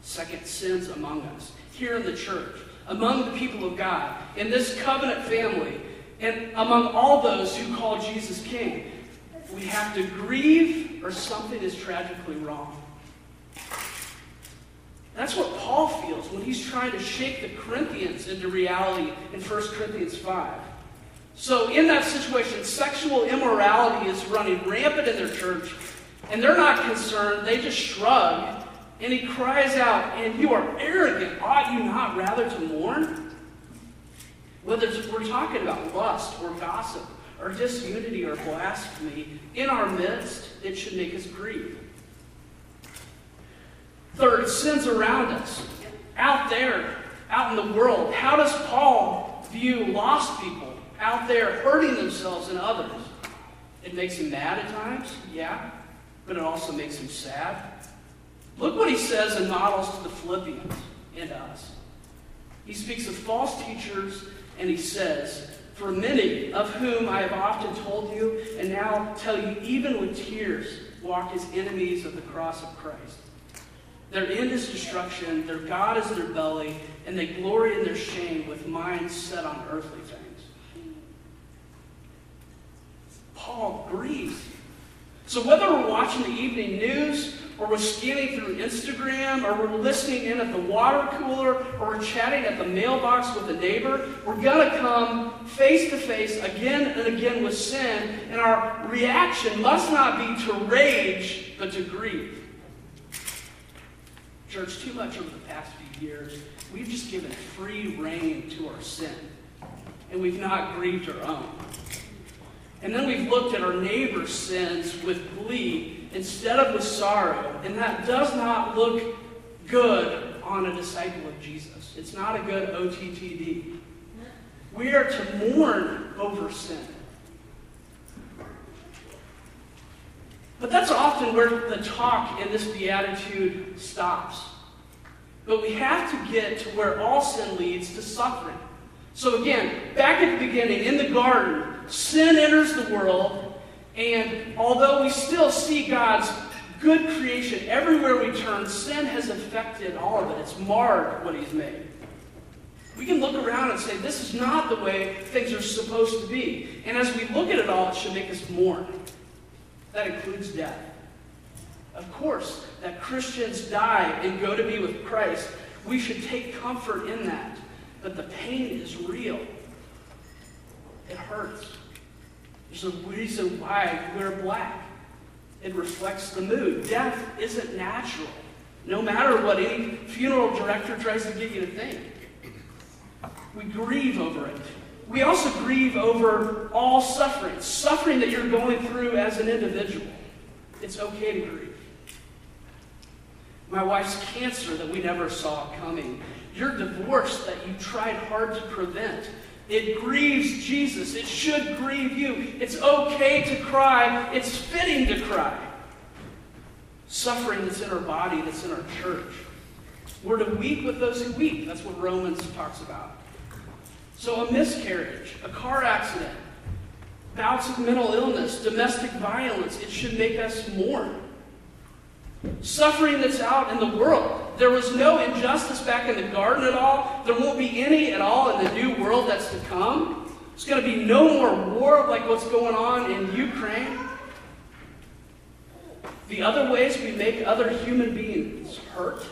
Second, 0.00 0.46
sins 0.46 0.88
among 0.88 1.20
us, 1.22 1.52
here 1.72 1.98
in 1.98 2.02
the 2.04 2.16
church, 2.16 2.56
among 2.88 3.26
the 3.26 3.38
people 3.38 3.66
of 3.66 3.76
God, 3.76 4.16
in 4.36 4.48
this 4.48 4.80
covenant 4.80 5.22
family, 5.26 5.82
and 6.20 6.50
among 6.54 6.88
all 6.88 7.20
those 7.20 7.54
who 7.54 7.76
call 7.76 8.00
Jesus 8.00 8.42
King. 8.42 8.90
We 9.54 9.66
have 9.66 9.94
to 9.96 10.04
grieve 10.04 11.04
or 11.04 11.10
something 11.10 11.60
is 11.60 11.76
tragically 11.76 12.36
wrong. 12.36 12.82
That's 15.14 15.36
what 15.36 15.54
Paul 15.58 15.88
feels 15.88 16.30
when 16.30 16.42
he's 16.42 16.66
trying 16.66 16.92
to 16.92 16.98
shake 16.98 17.42
the 17.42 17.50
Corinthians 17.60 18.28
into 18.28 18.48
reality 18.48 19.12
in 19.34 19.42
1 19.42 19.62
Corinthians 19.74 20.16
5. 20.16 20.69
So, 21.34 21.70
in 21.70 21.86
that 21.86 22.04
situation, 22.04 22.64
sexual 22.64 23.24
immorality 23.24 24.10
is 24.10 24.24
running 24.26 24.62
rampant 24.68 25.08
in 25.08 25.16
their 25.16 25.34
church, 25.34 25.74
and 26.30 26.42
they're 26.42 26.56
not 26.56 26.82
concerned. 26.84 27.46
They 27.46 27.60
just 27.60 27.78
shrug, 27.78 28.66
and 29.00 29.12
he 29.12 29.26
cries 29.26 29.76
out, 29.76 30.18
And 30.18 30.38
you 30.38 30.52
are 30.52 30.78
arrogant. 30.78 31.40
Ought 31.40 31.72
you 31.72 31.84
not 31.84 32.16
rather 32.16 32.48
to 32.48 32.60
mourn? 32.60 33.34
Whether 34.64 34.88
we're 35.10 35.26
talking 35.26 35.62
about 35.62 35.94
lust 35.94 36.40
or 36.42 36.50
gossip 36.52 37.06
or 37.40 37.48
disunity 37.48 38.24
or 38.24 38.36
blasphemy, 38.36 39.40
in 39.54 39.70
our 39.70 39.86
midst, 39.86 40.50
it 40.62 40.76
should 40.76 40.94
make 40.94 41.14
us 41.14 41.26
grieve. 41.26 41.78
Third, 44.16 44.48
sins 44.48 44.86
around 44.86 45.32
us, 45.32 45.66
out 46.18 46.50
there, 46.50 46.98
out 47.30 47.58
in 47.58 47.70
the 47.70 47.72
world. 47.78 48.12
How 48.12 48.36
does 48.36 48.52
Paul 48.66 49.46
view 49.50 49.86
lost 49.86 50.40
people 50.42 50.69
out 51.00 51.26
there 51.26 51.52
hurting 51.62 51.96
themselves 51.96 52.48
and 52.48 52.58
others? 52.58 53.02
It 53.82 53.94
makes 53.94 54.16
him 54.16 54.30
mad 54.30 54.58
at 54.58 54.68
times, 54.70 55.14
yeah, 55.32 55.70
but 56.26 56.36
it 56.36 56.42
also 56.42 56.72
makes 56.72 56.96
him 56.96 57.08
sad. 57.08 57.56
Look 58.58 58.76
what 58.76 58.90
he 58.90 58.96
says 58.96 59.36
and 59.36 59.48
models 59.48 59.96
to 59.96 60.02
the 60.02 60.10
Philippians 60.10 60.74
and 61.16 61.32
us. 61.32 61.72
He 62.66 62.74
speaks 62.74 63.08
of 63.08 63.14
false 63.14 63.62
teachers 63.64 64.24
and 64.58 64.68
he 64.68 64.76
says, 64.76 65.50
For 65.74 65.90
many 65.90 66.52
of 66.52 66.70
whom 66.74 67.08
I 67.08 67.22
have 67.22 67.32
often 67.32 67.74
told 67.84 68.14
you, 68.14 68.44
and 68.58 68.68
now 68.68 69.14
tell 69.14 69.40
you 69.40 69.56
even 69.62 70.00
with 70.00 70.16
tears, 70.16 70.80
walk 71.02 71.34
as 71.34 71.46
enemies 71.54 72.04
of 72.04 72.14
the 72.14 72.22
cross 72.22 72.62
of 72.62 72.76
Christ. 72.76 73.16
Their 74.10 74.30
end 74.30 74.50
is 74.50 74.68
destruction, 74.68 75.46
their 75.46 75.58
God 75.58 75.96
is 75.96 76.10
their 76.10 76.26
belly, 76.26 76.76
and 77.06 77.18
they 77.18 77.28
glory 77.28 77.78
in 77.78 77.84
their 77.84 77.96
shame 77.96 78.46
with 78.46 78.66
minds 78.66 79.14
set 79.14 79.44
on 79.44 79.66
earthly 79.70 80.00
things. 80.00 80.19
Paul 83.50 83.88
grieves. 83.90 84.40
So 85.26 85.44
whether 85.46 85.68
we're 85.70 85.88
watching 85.88 86.22
the 86.22 86.40
evening 86.40 86.78
news, 86.78 87.36
or 87.58 87.68
we're 87.68 87.78
scanning 87.78 88.38
through 88.38 88.56
Instagram, 88.56 89.44
or 89.44 89.60
we're 89.60 89.76
listening 89.76 90.24
in 90.24 90.40
at 90.40 90.52
the 90.52 90.60
water 90.60 91.06
cooler, 91.16 91.56
or 91.78 91.88
we're 91.88 92.02
chatting 92.02 92.44
at 92.44 92.58
the 92.58 92.64
mailbox 92.64 93.34
with 93.34 93.50
a 93.50 93.60
neighbor, 93.60 94.08
we're 94.24 94.40
going 94.40 94.70
to 94.70 94.78
come 94.78 95.44
face 95.46 95.90
to 95.90 95.96
face 95.96 96.42
again 96.42 96.98
and 96.98 97.16
again 97.16 97.42
with 97.44 97.56
sin, 97.56 98.20
and 98.30 98.40
our 98.40 98.86
reaction 98.88 99.60
must 99.60 99.92
not 99.92 100.18
be 100.18 100.44
to 100.46 100.52
rage, 100.64 101.54
but 101.58 101.72
to 101.72 101.82
grieve. 101.84 102.38
Church, 104.48 104.78
too 104.78 104.92
much 104.94 105.18
over 105.18 105.28
the 105.28 105.46
past 105.48 105.70
few 105.98 106.08
years, 106.08 106.38
we've 106.72 106.88
just 106.88 107.10
given 107.10 107.30
free 107.30 107.96
rein 107.96 108.48
to 108.50 108.68
our 108.68 108.80
sin, 108.80 109.14
and 110.10 110.20
we've 110.20 110.40
not 110.40 110.76
grieved 110.76 111.10
our 111.10 111.22
own. 111.22 111.48
And 112.82 112.94
then 112.94 113.06
we've 113.06 113.28
looked 113.28 113.54
at 113.54 113.62
our 113.62 113.74
neighbor's 113.74 114.32
sins 114.32 115.02
with 115.02 115.36
glee 115.38 116.08
instead 116.12 116.58
of 116.58 116.74
with 116.74 116.82
sorrow. 116.82 117.60
And 117.64 117.76
that 117.76 118.06
does 118.06 118.34
not 118.34 118.76
look 118.76 119.16
good 119.66 120.34
on 120.42 120.66
a 120.66 120.74
disciple 120.74 121.28
of 121.28 121.40
Jesus. 121.40 121.94
It's 121.96 122.14
not 122.14 122.36
a 122.36 122.42
good 122.42 122.70
OTTD. 122.70 123.78
We 124.72 124.94
are 124.94 125.04
to 125.04 125.54
mourn 125.54 126.14
over 126.18 126.50
sin. 126.50 126.78
But 130.58 130.70
that's 130.70 130.90
often 130.90 131.34
where 131.34 131.68
the 131.68 131.78
talk 131.82 132.40
in 132.40 132.52
this 132.52 132.66
beatitude 132.66 133.80
stops. 133.80 134.42
But 135.46 135.62
we 135.62 135.72
have 135.72 136.10
to 136.10 136.32
get 136.32 136.58
to 136.60 136.68
where 136.70 137.00
all 137.00 137.22
sin 137.22 137.56
leads 137.56 137.94
to 137.94 138.02
suffering. 138.02 138.58
So 139.14 139.40
again, 139.40 139.94
back 139.94 140.22
at 140.22 140.38
the 140.38 140.46
beginning, 140.46 140.84
in 140.84 140.98
the 140.98 141.08
garden, 141.08 141.69
sin 141.88 142.36
enters 142.36 142.74
the 142.74 142.94
world, 142.94 143.54
and 143.96 144.56
although 144.56 145.02
we 145.02 145.10
still 145.10 145.50
see 145.50 145.86
God's 145.86 146.30
good 146.80 147.08
creation 147.18 147.68
everywhere 147.68 148.16
we 148.16 148.36
turn, 148.38 148.66
sin 148.66 149.04
has 149.06 149.28
affected 149.28 149.96
all 149.96 150.24
of 150.24 150.30
it. 150.30 150.40
It's 150.40 150.58
marred 150.58 151.24
what 151.24 151.34
He's 151.34 151.52
made. 151.52 151.86
We 152.96 153.06
can 153.06 153.20
look 153.20 153.34
around 153.34 153.70
and 153.70 153.80
say, 153.80 153.96
this 153.98 154.20
is 154.20 154.38
not 154.38 154.68
the 154.68 154.76
way 154.76 155.14
things 155.24 155.52
are 155.52 155.62
supposed 155.62 156.20
to 156.22 156.26
be. 156.28 156.82
And 156.84 156.96
as 156.96 157.14
we 157.16 157.24
look 157.28 157.48
at 157.48 157.58
it 157.58 157.70
all, 157.70 157.88
it 157.88 157.94
should 157.94 158.14
make 158.14 158.30
us 158.30 158.48
mourn. 158.50 158.86
That 159.92 160.06
includes 160.06 160.48
death. 160.48 160.78
Of 161.94 162.10
course, 162.12 162.66
that 162.82 163.00
Christians 163.00 163.62
die 163.62 164.10
and 164.22 164.40
go 164.40 164.56
to 164.56 164.62
be 164.62 164.78
with 164.78 165.04
Christ. 165.04 165.48
We 165.86 165.98
should 165.98 166.22
take 166.24 166.54
comfort 166.60 167.08
in 167.08 167.26
that. 167.26 167.56
But 168.02 168.16
the 168.16 168.24
pain 168.24 168.80
is 168.80 168.96
real. 168.96 169.40
It 171.10 171.16
hurts. 171.16 171.66
There's 172.70 172.84
a 172.84 172.90
reason 172.98 173.60
why 173.60 174.00
we're 174.16 174.36
black. 174.42 174.86
It 175.62 175.74
reflects 175.74 176.30
the 176.30 176.40
mood. 176.40 176.88
Death 176.88 177.18
isn't 177.38 177.76
natural, 177.76 178.28
no 178.86 179.02
matter 179.02 179.44
what 179.44 179.58
any 179.58 179.96
funeral 179.96 180.54
director 180.56 180.96
tries 180.96 181.26
to 181.26 181.32
get 181.32 181.50
you 181.50 181.62
to 181.62 181.66
think. 181.66 181.98
We 183.56 183.64
grieve 183.64 184.20
over 184.20 184.46
it. 184.46 184.56
We 185.08 185.22
also 185.22 185.50
grieve 185.64 185.96
over 185.96 186.70
all 186.72 187.00
suffering, 187.00 187.60
suffering 187.60 188.20
that 188.20 188.30
you're 188.30 188.48
going 188.48 188.78
through 188.86 189.16
as 189.16 189.38
an 189.38 189.48
individual. 189.48 190.06
It's 190.80 191.00
okay 191.00 191.40
to 191.40 191.46
grieve. 191.46 191.76
My 193.68 193.82
wife's 193.82 194.22
cancer 194.32 194.76
that 194.76 194.88
we 194.88 195.02
never 195.02 195.28
saw 195.28 195.66
coming. 195.80 196.22
Your 196.54 196.76
divorce 196.76 197.44
that 197.44 197.66
you 197.66 197.74
tried 197.74 198.14
hard 198.14 198.54
to 198.54 198.60
prevent. 198.62 199.28
It 199.70 200.00
grieves 200.00 200.64
Jesus. 200.64 201.14
It 201.14 201.26
should 201.26 201.76
grieve 201.76 202.18
you. 202.18 202.52
It's 202.58 202.82
okay 202.82 203.42
to 203.44 203.62
cry. 203.62 204.32
It's 204.34 204.56
fitting 204.56 205.06
to 205.06 205.20
cry. 205.26 205.56
Suffering 207.06 207.64
that's 207.64 207.80
in 207.80 207.90
our 207.90 208.00
body, 208.00 208.42
that's 208.42 208.64
in 208.64 208.72
our 208.72 208.84
church. 209.00 209.32
We're 210.24 210.38
to 210.38 210.56
weep 210.56 210.84
with 210.84 210.98
those 210.98 211.24
who 211.24 211.32
weep. 211.32 211.66
That's 211.66 211.84
what 211.84 212.00
Romans 212.00 212.44
talks 212.52 212.80
about. 212.80 213.16
So, 214.16 214.46
a 214.46 214.52
miscarriage, 214.52 215.36
a 215.44 215.48
car 215.48 215.82
accident, 215.82 216.36
bouts 217.36 217.70
of 217.70 217.78
mental 217.78 218.12
illness, 218.12 218.62
domestic 218.62 219.10
violence, 219.12 219.80
it 219.80 219.88
should 219.88 220.18
make 220.18 220.38
us 220.38 220.68
mourn. 220.74 221.29
Suffering 222.62 223.20
that's 223.20 223.40
out 223.40 223.70
in 223.70 223.78
the 223.78 223.96
world. 223.96 224.52
There 224.56 224.70
was 224.70 224.94
no 224.96 225.18
injustice 225.22 225.80
back 225.82 226.08
in 226.08 226.16
the 226.16 226.30
garden 226.32 226.64
at 226.64 226.74
all. 226.74 227.22
There 227.26 227.38
won't 227.38 227.58
be 227.58 227.82
any 227.82 228.12
at 228.12 228.20
all 228.20 228.58
in 228.58 228.64
the 228.64 228.72
new 228.72 229.02
world 229.02 229.28
that's 229.28 229.50
to 229.50 229.58
come. 229.60 230.32
There's 230.50 230.64
going 230.64 230.82
to 230.82 230.86
be 230.86 231.04
no 231.04 231.28
more 231.28 231.78
war 231.78 232.06
like 232.08 232.28
what's 232.28 232.46
going 232.48 232.74
on 232.74 233.10
in 233.10 233.34
Ukraine. 233.34 233.98
The 236.28 236.42
other 236.42 236.70
ways 236.70 236.98
we 236.98 237.12
make 237.12 237.46
other 237.46 237.70
human 237.70 238.14
beings 238.14 238.78
hurt, 238.94 239.24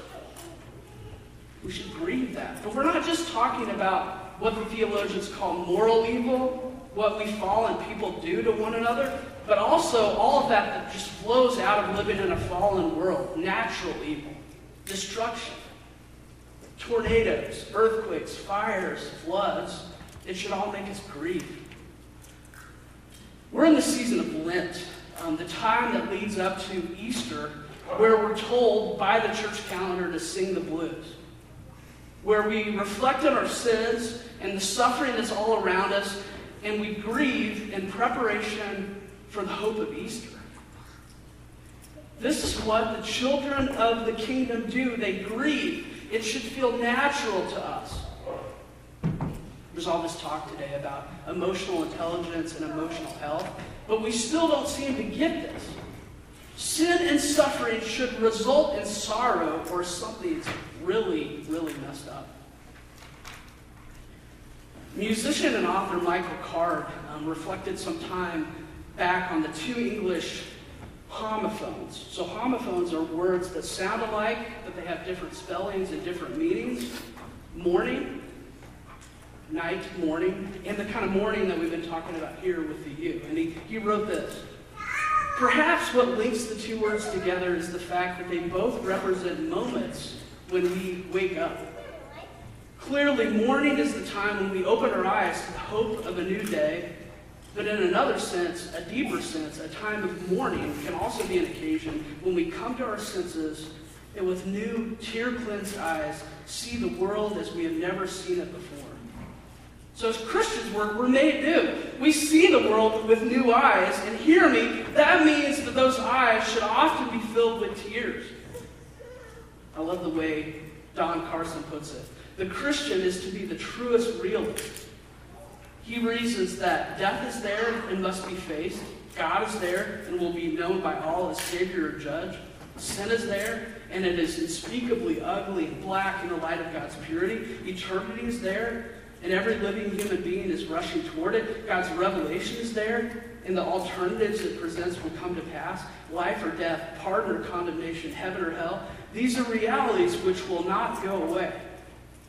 we 1.64 1.70
should 1.70 1.92
grieve 1.92 2.34
that. 2.34 2.62
But 2.62 2.74
we're 2.74 2.84
not 2.84 3.04
just 3.06 3.30
talking 3.32 3.70
about 3.70 4.40
what 4.40 4.54
the 4.54 4.64
theologians 4.66 5.28
call 5.28 5.54
moral 5.54 6.06
evil, 6.06 6.74
what 6.98 7.16
we 7.16 7.30
fallen 7.32 7.76
people 7.84 8.10
do 8.20 8.42
to 8.42 8.50
one 8.50 8.74
another 8.74 9.16
but 9.46 9.56
also 9.56 10.16
all 10.16 10.42
of 10.42 10.48
that 10.48 10.66
that 10.66 10.92
just 10.92 11.08
flows 11.10 11.56
out 11.60 11.88
of 11.88 11.96
living 11.96 12.18
in 12.18 12.32
a 12.32 12.36
fallen 12.36 12.96
world 12.96 13.38
natural 13.38 13.94
evil, 14.04 14.32
destruction, 14.84 15.54
tornadoes, 16.76 17.66
earthquakes, 17.72 18.34
fires, 18.34 19.08
floods. 19.24 19.84
It 20.26 20.34
should 20.34 20.50
all 20.50 20.72
make 20.72 20.86
us 20.86 21.00
grieve. 21.12 21.46
We're 23.52 23.66
in 23.66 23.74
the 23.74 23.80
season 23.80 24.18
of 24.18 24.34
Lent, 24.44 24.84
um, 25.22 25.36
the 25.36 25.46
time 25.46 25.94
that 25.94 26.10
leads 26.10 26.38
up 26.38 26.60
to 26.64 26.96
Easter, 26.98 27.52
where 27.96 28.18
we're 28.18 28.36
told 28.36 28.98
by 28.98 29.20
the 29.20 29.32
church 29.34 29.66
calendar 29.68 30.10
to 30.10 30.20
sing 30.20 30.52
the 30.52 30.60
blues, 30.60 31.14
where 32.24 32.46
we 32.46 32.76
reflect 32.76 33.24
on 33.24 33.32
our 33.34 33.48
sins 33.48 34.24
and 34.40 34.56
the 34.56 34.60
suffering 34.60 35.12
that's 35.12 35.32
all 35.32 35.62
around 35.62 35.92
us, 35.92 36.22
and 36.62 36.80
we 36.80 36.94
grieve 36.94 37.72
in 37.72 37.90
preparation 37.90 39.00
for 39.28 39.42
the 39.42 39.48
hope 39.48 39.78
of 39.78 39.96
Easter. 39.96 40.38
This 42.20 42.42
is 42.44 42.60
what 42.64 42.96
the 42.96 43.02
children 43.02 43.68
of 43.70 44.06
the 44.06 44.12
kingdom 44.12 44.68
do. 44.68 44.96
They 44.96 45.20
grieve. 45.20 46.08
It 46.10 46.22
should 46.22 46.42
feel 46.42 46.76
natural 46.76 47.48
to 47.50 47.64
us. 47.64 48.00
There's 49.72 49.86
all 49.86 50.02
this 50.02 50.20
talk 50.20 50.50
today 50.50 50.74
about 50.74 51.08
emotional 51.28 51.84
intelligence 51.84 52.58
and 52.58 52.68
emotional 52.70 53.12
health, 53.14 53.48
but 53.86 54.02
we 54.02 54.10
still 54.10 54.48
don't 54.48 54.66
seem 54.66 54.96
to 54.96 55.04
get 55.04 55.52
this. 55.52 55.68
Sin 56.56 57.06
and 57.06 57.20
suffering 57.20 57.80
should 57.82 58.18
result 58.20 58.76
in 58.76 58.84
sorrow 58.84 59.62
or 59.70 59.84
something 59.84 60.40
that's 60.40 60.48
really, 60.82 61.44
really 61.48 61.74
messed 61.86 62.08
up. 62.08 62.26
Musician 64.98 65.54
and 65.54 65.64
author 65.64 65.98
Michael 65.98 66.36
Card 66.42 66.84
um, 67.14 67.24
reflected 67.24 67.78
some 67.78 68.00
time 68.00 68.52
back 68.96 69.30
on 69.30 69.42
the 69.42 69.48
two 69.50 69.78
English 69.78 70.42
homophones. 71.08 71.96
So 72.10 72.24
homophones 72.24 72.92
are 72.92 73.02
words 73.02 73.50
that 73.50 73.64
sound 73.64 74.02
alike, 74.02 74.38
but 74.64 74.74
they 74.74 74.82
have 74.82 75.06
different 75.06 75.34
spellings 75.34 75.92
and 75.92 76.02
different 76.04 76.36
meanings. 76.36 77.00
Morning, 77.54 78.20
night, 79.52 79.84
morning, 80.00 80.52
and 80.66 80.76
the 80.76 80.84
kind 80.86 81.04
of 81.04 81.12
morning 81.12 81.46
that 81.46 81.56
we've 81.56 81.70
been 81.70 81.88
talking 81.88 82.16
about 82.16 82.36
here 82.40 82.60
with 82.60 82.84
the 82.84 83.02
U. 83.02 83.22
And 83.28 83.38
he, 83.38 83.50
he 83.68 83.78
wrote 83.78 84.08
this. 84.08 84.42
Perhaps 85.36 85.94
what 85.94 86.08
links 86.18 86.46
the 86.46 86.56
two 86.56 86.80
words 86.80 87.08
together 87.10 87.54
is 87.54 87.72
the 87.72 87.78
fact 87.78 88.18
that 88.18 88.28
they 88.28 88.40
both 88.40 88.84
represent 88.84 89.48
moments 89.48 90.16
when 90.50 90.64
we 90.72 91.06
wake 91.12 91.38
up. 91.38 91.56
Clearly, 92.88 93.28
morning 93.28 93.76
is 93.78 93.92
the 93.92 94.06
time 94.06 94.38
when 94.38 94.50
we 94.50 94.64
open 94.64 94.88
our 94.88 95.04
eyes 95.04 95.44
to 95.44 95.52
the 95.52 95.58
hope 95.58 96.06
of 96.06 96.18
a 96.18 96.22
new 96.22 96.42
day 96.42 96.90
but 97.54 97.66
in 97.66 97.82
another 97.82 98.18
sense, 98.18 98.72
a 98.72 98.82
deeper 98.82 99.20
sense, 99.20 99.58
a 99.58 99.68
time 99.68 100.04
of 100.04 100.32
mourning 100.32 100.72
can 100.84 100.94
also 100.94 101.26
be 101.26 101.38
an 101.38 101.44
occasion 101.46 102.04
when 102.22 102.34
we 102.34 102.46
come 102.46 102.76
to 102.76 102.86
our 102.86 102.98
senses 102.98 103.70
and 104.16 104.26
with 104.26 104.46
new, 104.46 104.96
tear 105.02 105.32
cleansed 105.32 105.76
eyes 105.76 106.22
see 106.46 106.76
the 106.76 106.88
world 106.98 107.36
as 107.36 107.52
we 107.52 107.64
have 107.64 107.72
never 107.72 108.06
seen 108.06 108.38
it 108.38 108.52
before. 108.54 108.88
So, 109.94 110.08
as 110.08 110.16
Christians, 110.18 110.72
we're, 110.72 110.96
we're 110.96 111.08
made 111.08 111.42
new. 111.42 111.74
We 112.00 112.12
see 112.12 112.50
the 112.52 112.70
world 112.70 113.06
with 113.06 113.22
new 113.22 113.52
eyes, 113.52 113.98
and 114.06 114.16
hear 114.18 114.48
me, 114.48 114.84
that 114.94 115.26
means 115.26 115.62
that 115.64 115.74
those 115.74 115.98
eyes 115.98 116.48
should 116.48 116.62
often 116.62 117.18
be 117.18 117.24
filled 117.34 117.60
with 117.60 117.84
tears. 117.84 118.24
I 119.76 119.80
love 119.80 120.04
the 120.04 120.08
way 120.08 120.60
Don 120.94 121.26
Carson 121.26 121.62
puts 121.64 121.94
it. 121.94 122.04
The 122.38 122.46
Christian 122.46 123.00
is 123.00 123.24
to 123.24 123.32
be 123.32 123.44
the 123.44 123.56
truest 123.56 124.22
realist. 124.22 124.86
He 125.82 125.98
reasons 125.98 126.56
that 126.58 126.96
death 126.96 127.34
is 127.34 127.42
there 127.42 127.74
and 127.90 128.00
must 128.00 128.28
be 128.28 128.34
faced. 128.34 128.80
God 129.16 129.48
is 129.48 129.58
there 129.58 130.04
and 130.06 130.20
will 130.20 130.32
be 130.32 130.52
known 130.52 130.80
by 130.80 130.96
all 131.00 131.30
as 131.30 131.40
Savior 131.40 131.86
or 131.86 131.92
Judge. 131.98 132.38
Sin 132.76 133.10
is 133.10 133.26
there 133.26 133.74
and 133.90 134.06
it 134.06 134.20
is 134.20 134.38
unspeakably 134.38 135.20
ugly 135.20 135.66
and 135.66 135.82
black 135.82 136.22
in 136.22 136.28
the 136.28 136.36
light 136.36 136.60
of 136.60 136.72
God's 136.72 136.94
purity. 137.06 137.58
Eternity 137.66 138.26
is 138.26 138.40
there 138.40 138.90
and 139.24 139.32
every 139.32 139.56
living 139.56 139.90
human 139.98 140.22
being 140.22 140.48
is 140.48 140.66
rushing 140.66 141.02
toward 141.02 141.34
it. 141.34 141.66
God's 141.66 141.90
revelation 141.98 142.58
is 142.58 142.72
there 142.72 143.24
and 143.46 143.56
the 143.56 143.64
alternatives 143.64 144.42
it 144.42 144.60
presents 144.60 145.02
will 145.02 145.10
come 145.10 145.34
to 145.34 145.42
pass 145.42 145.82
life 146.12 146.44
or 146.44 146.50
death, 146.52 146.96
pardon 147.00 147.34
or 147.34 147.40
condemnation, 147.40 148.12
heaven 148.12 148.44
or 148.44 148.52
hell. 148.52 148.86
These 149.12 149.36
are 149.40 149.44
realities 149.50 150.16
which 150.18 150.46
will 150.46 150.62
not 150.62 151.02
go 151.02 151.24
away. 151.24 151.52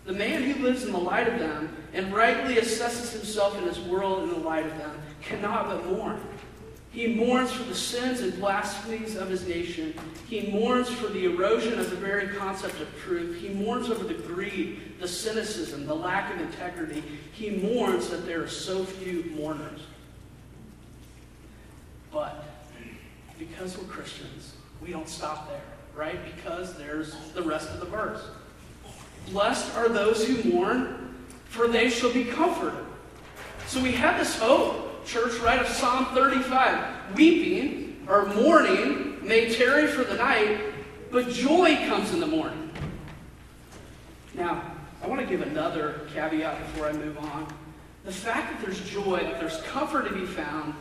The 0.06 0.14
man 0.14 0.44
who 0.44 0.64
lives 0.64 0.84
in 0.84 0.92
the 0.92 0.98
light 0.98 1.28
of 1.28 1.40
them 1.40 1.76
and 1.94 2.14
rightly 2.14 2.56
assesses 2.56 3.14
himself 3.14 3.58
in 3.58 3.64
his 3.66 3.80
world 3.80 4.24
in 4.24 4.30
the 4.30 4.40
light 4.40 4.66
of 4.66 4.78
them 4.78 5.02
cannot 5.22 5.68
but 5.68 5.86
mourn. 5.86 6.20
He 6.92 7.14
mourns 7.14 7.52
for 7.52 7.64
the 7.64 7.76
sins 7.76 8.22
and 8.22 8.34
blasphemies 8.40 9.16
of 9.16 9.30
his 9.30 9.48
nation. 9.48 9.94
He 10.28 10.50
mourns 10.50 10.90
for 10.90 11.08
the 11.08 11.26
erosion 11.26 11.78
of 11.78 11.92
the 11.92 11.96
very 11.96 12.30
concept 12.30 12.80
of 12.82 12.88
truth. 12.98 13.40
He 13.40 13.50
mourns 13.50 13.90
over 13.90 14.04
the 14.04 14.16
greed, 14.16 15.00
the 15.00 15.08
cynicism, 15.08 15.86
the 15.86 15.94
lack 15.94 16.34
of 16.34 16.42
integrity. 16.42 17.04
He 17.32 17.52
mourns 17.52 18.10
that 18.10 18.26
there 18.26 18.42
are 18.42 18.48
so 18.48 18.84
few 18.84 19.24
mourners. 19.36 19.82
But 22.12 22.44
because 23.38 23.78
we're 23.78 23.84
Christians, 23.84 24.56
we 24.82 24.92
don't 24.92 25.08
stop 25.08 25.48
there, 25.48 25.62
right? 25.96 26.20
Because 26.36 26.76
there's 26.76 27.16
the 27.36 27.44
rest 27.44 27.70
of 27.70 27.80
the 27.82 27.86
verse. 27.86 28.24
Blessed 29.32 29.76
are 29.76 29.90
those 29.90 30.26
who 30.26 30.50
mourn, 30.50 31.16
for 31.46 31.68
they 31.68 31.90
shall 31.90 32.12
be 32.12 32.26
comforted. 32.26 32.86
So 33.68 33.82
we 33.82 33.92
have 33.92 34.18
this 34.18 34.38
hope, 34.40 35.06
church, 35.06 35.40
right, 35.40 35.60
of 35.60 35.68
Psalm 35.68 36.08
35. 36.08 37.16
Weeping 37.16 38.06
or 38.08 38.26
mourning 38.34 39.26
may 39.26 39.54
tarry 39.54 39.88
for 39.88 40.04
the 40.04 40.16
night, 40.16 40.60
but 41.12 41.30
joy 41.30 41.76
comes 41.88 42.14
in 42.14 42.20
the 42.20 42.28
morning. 42.28 42.72
Now, 44.34 44.64
I 45.04 45.08
want 45.08 45.22
to 45.22 45.28
give 45.28 45.42
another 45.42 46.08
caveat 46.14 46.60
before 46.66 46.88
I 46.88 46.94
move 46.94 47.18
on. 47.18 47.54
The 48.06 48.12
fact 48.12 48.52
that 48.52 48.66
there's 48.66 48.82
joy, 48.90 49.20
that 49.22 49.40
there's 49.40 49.62
comfort 49.64 50.08
to 50.08 50.14
be 50.14 50.26
found, 50.26 50.74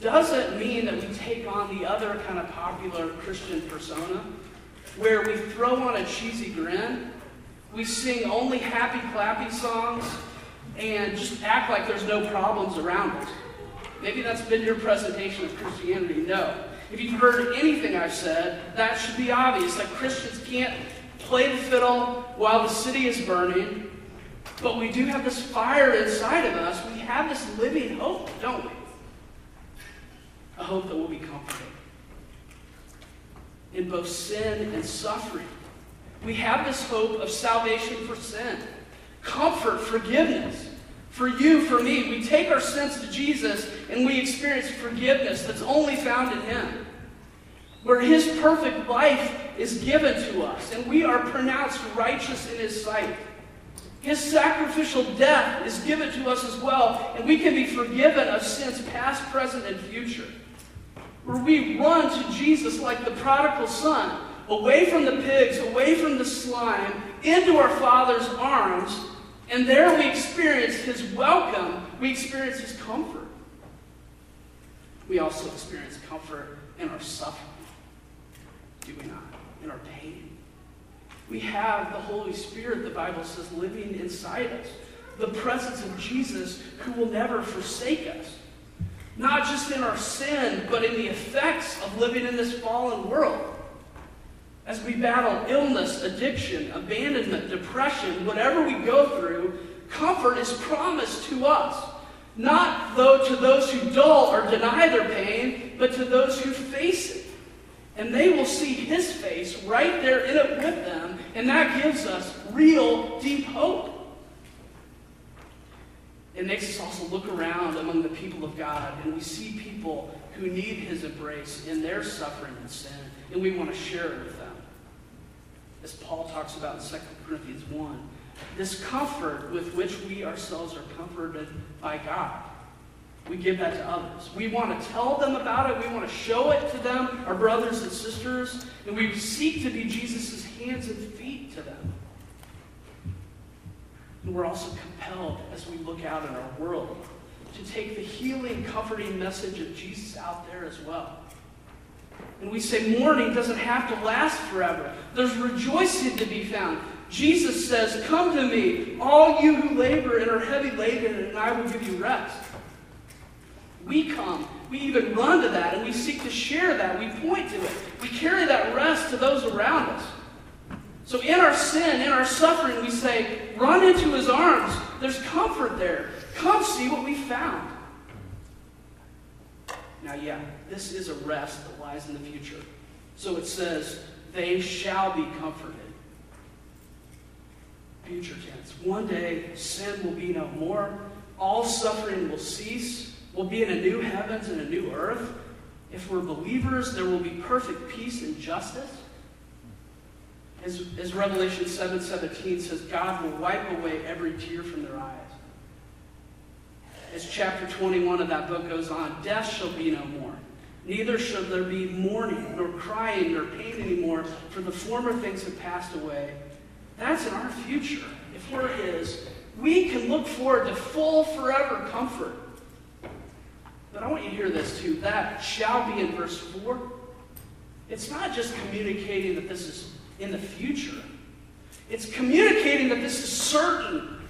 doesn't 0.00 0.58
mean 0.58 0.84
that 0.84 0.94
we 0.94 1.14
take 1.14 1.46
on 1.46 1.78
the 1.78 1.86
other 1.86 2.20
kind 2.26 2.38
of 2.38 2.50
popular 2.50 3.08
Christian 3.08 3.62
persona 3.62 4.22
where 4.96 5.22
we 5.22 5.36
throw 5.36 5.76
on 5.76 5.96
a 5.96 6.04
cheesy 6.04 6.50
grin 6.50 7.10
we 7.74 7.84
sing 7.84 8.30
only 8.30 8.58
happy, 8.58 9.00
clappy 9.08 9.50
songs 9.50 10.04
and 10.78 11.16
just 11.16 11.42
act 11.42 11.70
like 11.70 11.86
there's 11.86 12.06
no 12.06 12.26
problems 12.28 12.78
around 12.78 13.10
us. 13.16 13.28
Maybe 14.02 14.22
that's 14.22 14.42
been 14.42 14.62
your 14.62 14.76
presentation 14.76 15.44
of 15.44 15.56
Christianity. 15.56 16.22
No. 16.22 16.54
If 16.92 17.00
you've 17.00 17.20
heard 17.20 17.54
anything 17.56 17.96
I've 17.96 18.12
said, 18.12 18.60
that 18.76 18.94
should 18.96 19.16
be 19.16 19.32
obvious. 19.32 19.78
Like 19.78 19.88
Christians 19.88 20.44
can't 20.46 20.74
play 21.18 21.50
the 21.50 21.58
fiddle 21.58 22.22
while 22.36 22.62
the 22.62 22.68
city 22.68 23.06
is 23.06 23.20
burning, 23.22 23.90
but 24.62 24.78
we 24.78 24.92
do 24.92 25.06
have 25.06 25.24
this 25.24 25.40
fire 25.40 25.94
inside 25.94 26.44
of 26.44 26.54
us. 26.54 26.84
We 26.92 27.00
have 27.00 27.28
this 27.28 27.58
living 27.58 27.98
hope, 27.98 28.30
don't 28.40 28.64
we? 28.64 28.70
A 30.58 30.64
hope 30.64 30.88
that 30.88 30.96
will 30.96 31.08
be 31.08 31.18
comforted 31.18 31.66
in 33.72 33.88
both 33.88 34.08
sin 34.08 34.72
and 34.72 34.84
suffering 34.84 35.48
we 36.24 36.34
have 36.34 36.66
this 36.66 36.88
hope 36.88 37.20
of 37.20 37.30
salvation 37.30 37.96
for 38.06 38.16
sin, 38.16 38.58
comfort, 39.22 39.80
forgiveness. 39.80 40.70
For 41.10 41.28
you, 41.28 41.60
for 41.62 41.80
me, 41.80 42.10
we 42.10 42.24
take 42.24 42.50
our 42.50 42.60
sins 42.60 43.00
to 43.00 43.10
Jesus 43.10 43.70
and 43.88 44.04
we 44.04 44.20
experience 44.20 44.70
forgiveness 44.70 45.46
that's 45.46 45.62
only 45.62 45.94
found 45.96 46.32
in 46.32 46.40
Him. 46.42 46.86
Where 47.84 48.00
His 48.00 48.26
perfect 48.40 48.88
life 48.88 49.32
is 49.56 49.84
given 49.84 50.14
to 50.32 50.42
us 50.42 50.74
and 50.74 50.86
we 50.86 51.04
are 51.04 51.20
pronounced 51.20 51.80
righteous 51.94 52.50
in 52.52 52.58
His 52.58 52.84
sight. 52.84 53.14
His 54.00 54.18
sacrificial 54.18 55.04
death 55.14 55.64
is 55.66 55.78
given 55.78 56.12
to 56.12 56.28
us 56.28 56.44
as 56.44 56.60
well, 56.60 57.14
and 57.16 57.24
we 57.26 57.38
can 57.38 57.54
be 57.54 57.64
forgiven 57.64 58.28
of 58.28 58.42
sins 58.42 58.82
past, 58.90 59.22
present, 59.30 59.64
and 59.64 59.80
future. 59.80 60.26
Where 61.24 61.42
we 61.42 61.78
run 61.78 62.10
to 62.10 62.32
Jesus 62.32 62.80
like 62.80 63.02
the 63.06 63.12
prodigal 63.12 63.66
son, 63.66 64.20
away 64.48 64.90
from 64.90 65.04
the 65.04 65.22
pigs, 65.22 65.58
away 65.58 65.94
from 65.94 66.18
the 66.18 66.24
slime, 66.24 67.02
into 67.22 67.56
our 67.56 67.70
Father's 67.76 68.28
arms, 68.38 68.98
and 69.50 69.66
there 69.66 69.96
we 69.98 70.08
experience 70.08 70.74
His 70.74 71.02
welcome, 71.14 71.86
we 72.00 72.10
experience 72.10 72.58
His 72.58 72.80
comfort. 72.82 73.26
We 75.08 75.18
also 75.18 75.46
experience 75.46 75.98
comfort 76.08 76.58
in 76.78 76.88
our 76.88 77.00
suffering, 77.00 77.50
do 78.82 78.94
we 79.00 79.06
not? 79.06 79.22
In 79.62 79.70
our 79.70 79.80
pain. 80.00 80.36
We 81.30 81.40
have 81.40 81.92
the 81.92 82.00
Holy 82.00 82.32
Spirit, 82.32 82.84
the 82.84 82.90
Bible 82.90 83.24
says, 83.24 83.50
living 83.52 83.98
inside 83.98 84.46
us. 84.52 84.66
The 85.18 85.28
presence 85.28 85.84
of 85.84 85.98
Jesus 85.98 86.62
who 86.80 86.92
will 86.92 87.10
never 87.10 87.40
forsake 87.40 88.06
us. 88.08 88.36
Not 89.16 89.46
just 89.46 89.70
in 89.70 89.82
our 89.82 89.96
sin, 89.96 90.66
but 90.70 90.84
in 90.84 90.94
the 90.94 91.06
effects 91.06 91.80
of 91.82 91.98
living 91.98 92.26
in 92.26 92.36
this 92.36 92.58
fallen 92.58 93.08
world. 93.08 93.53
As 94.66 94.82
we 94.82 94.94
battle 94.94 95.44
illness, 95.48 96.02
addiction, 96.02 96.70
abandonment, 96.72 97.50
depression, 97.50 98.24
whatever 98.24 98.66
we 98.66 98.74
go 98.84 99.18
through, 99.18 99.58
comfort 99.90 100.38
is 100.38 100.52
promised 100.54 101.28
to 101.28 101.44
us. 101.46 101.90
Not 102.36 102.96
though 102.96 103.26
to 103.26 103.36
those 103.36 103.70
who 103.70 103.90
dull 103.90 104.34
or 104.34 104.50
deny 104.50 104.88
their 104.88 105.08
pain, 105.08 105.72
but 105.78 105.92
to 105.94 106.04
those 106.04 106.40
who 106.40 106.50
face 106.50 107.14
it. 107.14 107.26
And 107.96 108.12
they 108.12 108.30
will 108.30 108.46
see 108.46 108.72
his 108.72 109.12
face 109.12 109.62
right 109.64 110.02
there 110.02 110.20
in 110.20 110.36
it 110.36 110.50
with 110.58 110.84
them, 110.84 111.18
and 111.34 111.48
that 111.48 111.82
gives 111.82 112.06
us 112.06 112.36
real 112.50 113.20
deep 113.20 113.44
hope. 113.44 113.90
It 116.34 116.46
makes 116.46 116.68
us 116.70 116.80
also 116.80 117.06
look 117.14 117.28
around 117.28 117.76
among 117.76 118.02
the 118.02 118.08
people 118.08 118.44
of 118.44 118.56
God, 118.56 118.92
and 119.04 119.14
we 119.14 119.20
see 119.20 119.52
people 119.52 120.18
who 120.32 120.48
need 120.48 120.78
his 120.78 121.04
embrace 121.04 121.68
in 121.68 121.82
their 121.82 122.02
suffering 122.02 122.56
and 122.60 122.68
sin, 122.68 122.98
and 123.30 123.40
we 123.40 123.52
want 123.52 123.70
to 123.70 123.76
share 123.76 124.06
it 124.06 124.24
with 124.24 124.36
them 124.38 124.43
as 125.84 125.92
Paul 125.92 126.28
talks 126.30 126.56
about 126.56 126.76
in 126.76 126.82
2 126.82 126.96
Corinthians 127.28 127.62
1. 127.70 128.08
This 128.56 128.82
comfort 128.86 129.52
with 129.52 129.74
which 129.74 130.00
we 130.02 130.24
ourselves 130.24 130.74
are 130.74 130.82
comforted 130.96 131.46
by 131.80 131.98
God. 131.98 132.42
We 133.28 133.36
give 133.36 133.58
that 133.58 133.74
to 133.74 133.88
others. 133.88 134.30
We 134.34 134.48
want 134.48 134.80
to 134.80 134.88
tell 134.88 135.16
them 135.18 135.36
about 135.36 135.70
it. 135.70 135.86
We 135.86 135.94
want 135.94 136.08
to 136.08 136.14
show 136.14 136.50
it 136.50 136.70
to 136.72 136.78
them, 136.78 137.24
our 137.26 137.34
brothers 137.34 137.82
and 137.82 137.92
sisters. 137.92 138.66
And 138.86 138.96
we 138.96 139.14
seek 139.14 139.62
to 139.62 139.70
be 139.70 139.84
Jesus' 139.84 140.44
hands 140.44 140.88
and 140.88 140.98
feet 141.14 141.54
to 141.54 141.62
them. 141.62 141.94
And 144.24 144.34
we're 144.34 144.46
also 144.46 144.74
compelled, 144.76 145.38
as 145.52 145.68
we 145.68 145.76
look 145.78 146.04
out 146.04 146.28
in 146.28 146.34
our 146.34 146.50
world, 146.58 146.96
to 147.54 147.72
take 147.72 147.94
the 147.94 148.02
healing, 148.02 148.64
comforting 148.64 149.18
message 149.18 149.60
of 149.60 149.76
Jesus 149.76 150.16
out 150.16 150.50
there 150.50 150.64
as 150.64 150.80
well. 150.80 151.18
And 152.44 152.52
we 152.52 152.60
say 152.60 152.98
mourning 152.98 153.32
doesn't 153.32 153.56
have 153.56 153.88
to 153.88 154.04
last 154.04 154.38
forever. 154.42 154.92
There's 155.14 155.34
rejoicing 155.36 156.18
to 156.18 156.26
be 156.26 156.44
found. 156.44 156.78
Jesus 157.08 157.66
says, 157.66 158.04
Come 158.04 158.36
to 158.36 158.42
me, 158.42 158.98
all 159.00 159.40
you 159.40 159.56
who 159.56 159.74
labor 159.78 160.18
and 160.18 160.30
are 160.30 160.40
heavy 160.40 160.70
laden, 160.72 161.24
and 161.24 161.38
I 161.38 161.52
will 161.52 161.66
give 161.70 161.82
you 161.88 161.96
rest. 161.96 162.36
We 163.86 164.10
come. 164.10 164.46
We 164.68 164.78
even 164.80 165.14
run 165.14 165.40
to 165.40 165.48
that, 165.48 165.72
and 165.72 165.84
we 165.86 165.92
seek 165.94 166.22
to 166.24 166.30
share 166.30 166.76
that. 166.76 166.98
We 166.98 167.08
point 167.26 167.48
to 167.48 167.64
it. 167.64 167.72
We 168.02 168.08
carry 168.08 168.44
that 168.44 168.74
rest 168.74 169.08
to 169.08 169.16
those 169.16 169.44
around 169.44 169.88
us. 169.88 170.04
So 171.06 171.22
in 171.22 171.40
our 171.40 171.54
sin, 171.54 172.02
in 172.02 172.12
our 172.12 172.26
suffering, 172.26 172.78
we 172.82 172.90
say, 172.90 173.54
Run 173.56 173.82
into 173.82 174.12
his 174.12 174.28
arms. 174.28 174.74
There's 175.00 175.22
comfort 175.22 175.78
there. 175.78 176.10
Come 176.34 176.62
see 176.62 176.90
what 176.90 177.04
we 177.04 177.14
found. 177.14 177.70
Now, 180.02 180.12
yeah, 180.12 180.38
this 180.68 180.92
is 180.92 181.08
a 181.08 181.14
rest 181.14 181.66
that 181.66 181.80
lies 181.80 182.08
in 182.08 182.14
the 182.14 182.20
future. 182.20 182.62
So 183.16 183.36
it 183.36 183.46
says, 183.46 184.00
they 184.32 184.60
shall 184.60 185.14
be 185.14 185.26
comforted. 185.38 185.74
Future 188.04 188.34
tense. 188.34 188.72
One 188.82 189.06
day, 189.06 189.50
sin 189.54 190.04
will 190.04 190.12
be 190.12 190.32
no 190.32 190.48
more. 190.48 190.98
All 191.38 191.64
suffering 191.64 192.30
will 192.30 192.38
cease. 192.38 193.16
We'll 193.32 193.46
be 193.46 193.62
in 193.62 193.70
a 193.70 193.80
new 193.80 194.00
heavens 194.00 194.48
and 194.48 194.60
a 194.60 194.68
new 194.68 194.92
earth. 194.92 195.32
If 195.92 196.10
we're 196.10 196.20
believers, 196.20 196.94
there 196.94 197.04
will 197.04 197.20
be 197.20 197.30
perfect 197.30 197.88
peace 197.88 198.22
and 198.22 198.38
justice. 198.38 198.90
As, 200.64 200.84
as 200.98 201.14
Revelation 201.14 201.66
7 201.66 202.00
17 202.00 202.60
says, 202.60 202.80
God 202.82 203.22
will 203.22 203.38
wipe 203.38 203.70
away 203.78 204.04
every 204.06 204.34
tear 204.38 204.62
from 204.62 204.82
their 204.82 204.98
eyes 204.98 205.24
as 207.14 207.28
chapter 207.28 207.66
21 207.66 208.20
of 208.20 208.28
that 208.28 208.48
book 208.48 208.68
goes 208.68 208.90
on, 208.90 209.16
death 209.22 209.50
shall 209.50 209.70
be 209.70 209.92
no 209.92 210.04
more. 210.04 210.34
Neither 210.86 211.18
shall 211.18 211.42
there 211.44 211.64
be 211.64 211.86
mourning, 211.86 212.56
nor 212.56 212.68
crying, 212.68 213.32
nor 213.32 213.44
pain 213.44 213.80
anymore, 213.80 214.24
for 214.50 214.60
the 214.60 214.72
former 214.72 215.12
things 215.14 215.44
have 215.44 215.58
passed 215.58 215.94
away. 215.94 216.34
That's 216.98 217.26
in 217.26 217.34
our 217.34 217.48
future. 217.50 218.04
If 218.34 218.50
we're 218.52 218.68
His, 218.68 219.26
we 219.58 219.88
can 219.88 220.08
look 220.08 220.26
forward 220.26 220.66
to 220.66 220.74
full 220.74 221.24
forever 221.24 221.88
comfort. 221.90 222.34
But 223.92 224.02
I 224.02 224.10
want 224.10 224.24
you 224.24 224.30
to 224.30 224.36
hear 224.36 224.50
this 224.50 224.80
too. 224.80 224.94
That 224.96 225.38
shall 225.38 225.90
be 225.90 226.00
in 226.00 226.12
verse 226.16 226.38
4. 226.38 226.92
It's 227.88 228.10
not 228.10 228.34
just 228.34 228.54
communicating 228.56 229.34
that 229.36 229.48
this 229.48 229.66
is 229.66 229.90
in 230.18 230.30
the 230.30 230.38
future, 230.38 231.02
it's 231.90 232.10
communicating 232.10 232.88
that 232.88 233.00
this 233.00 233.22
is 233.22 233.30
certain, 233.30 234.20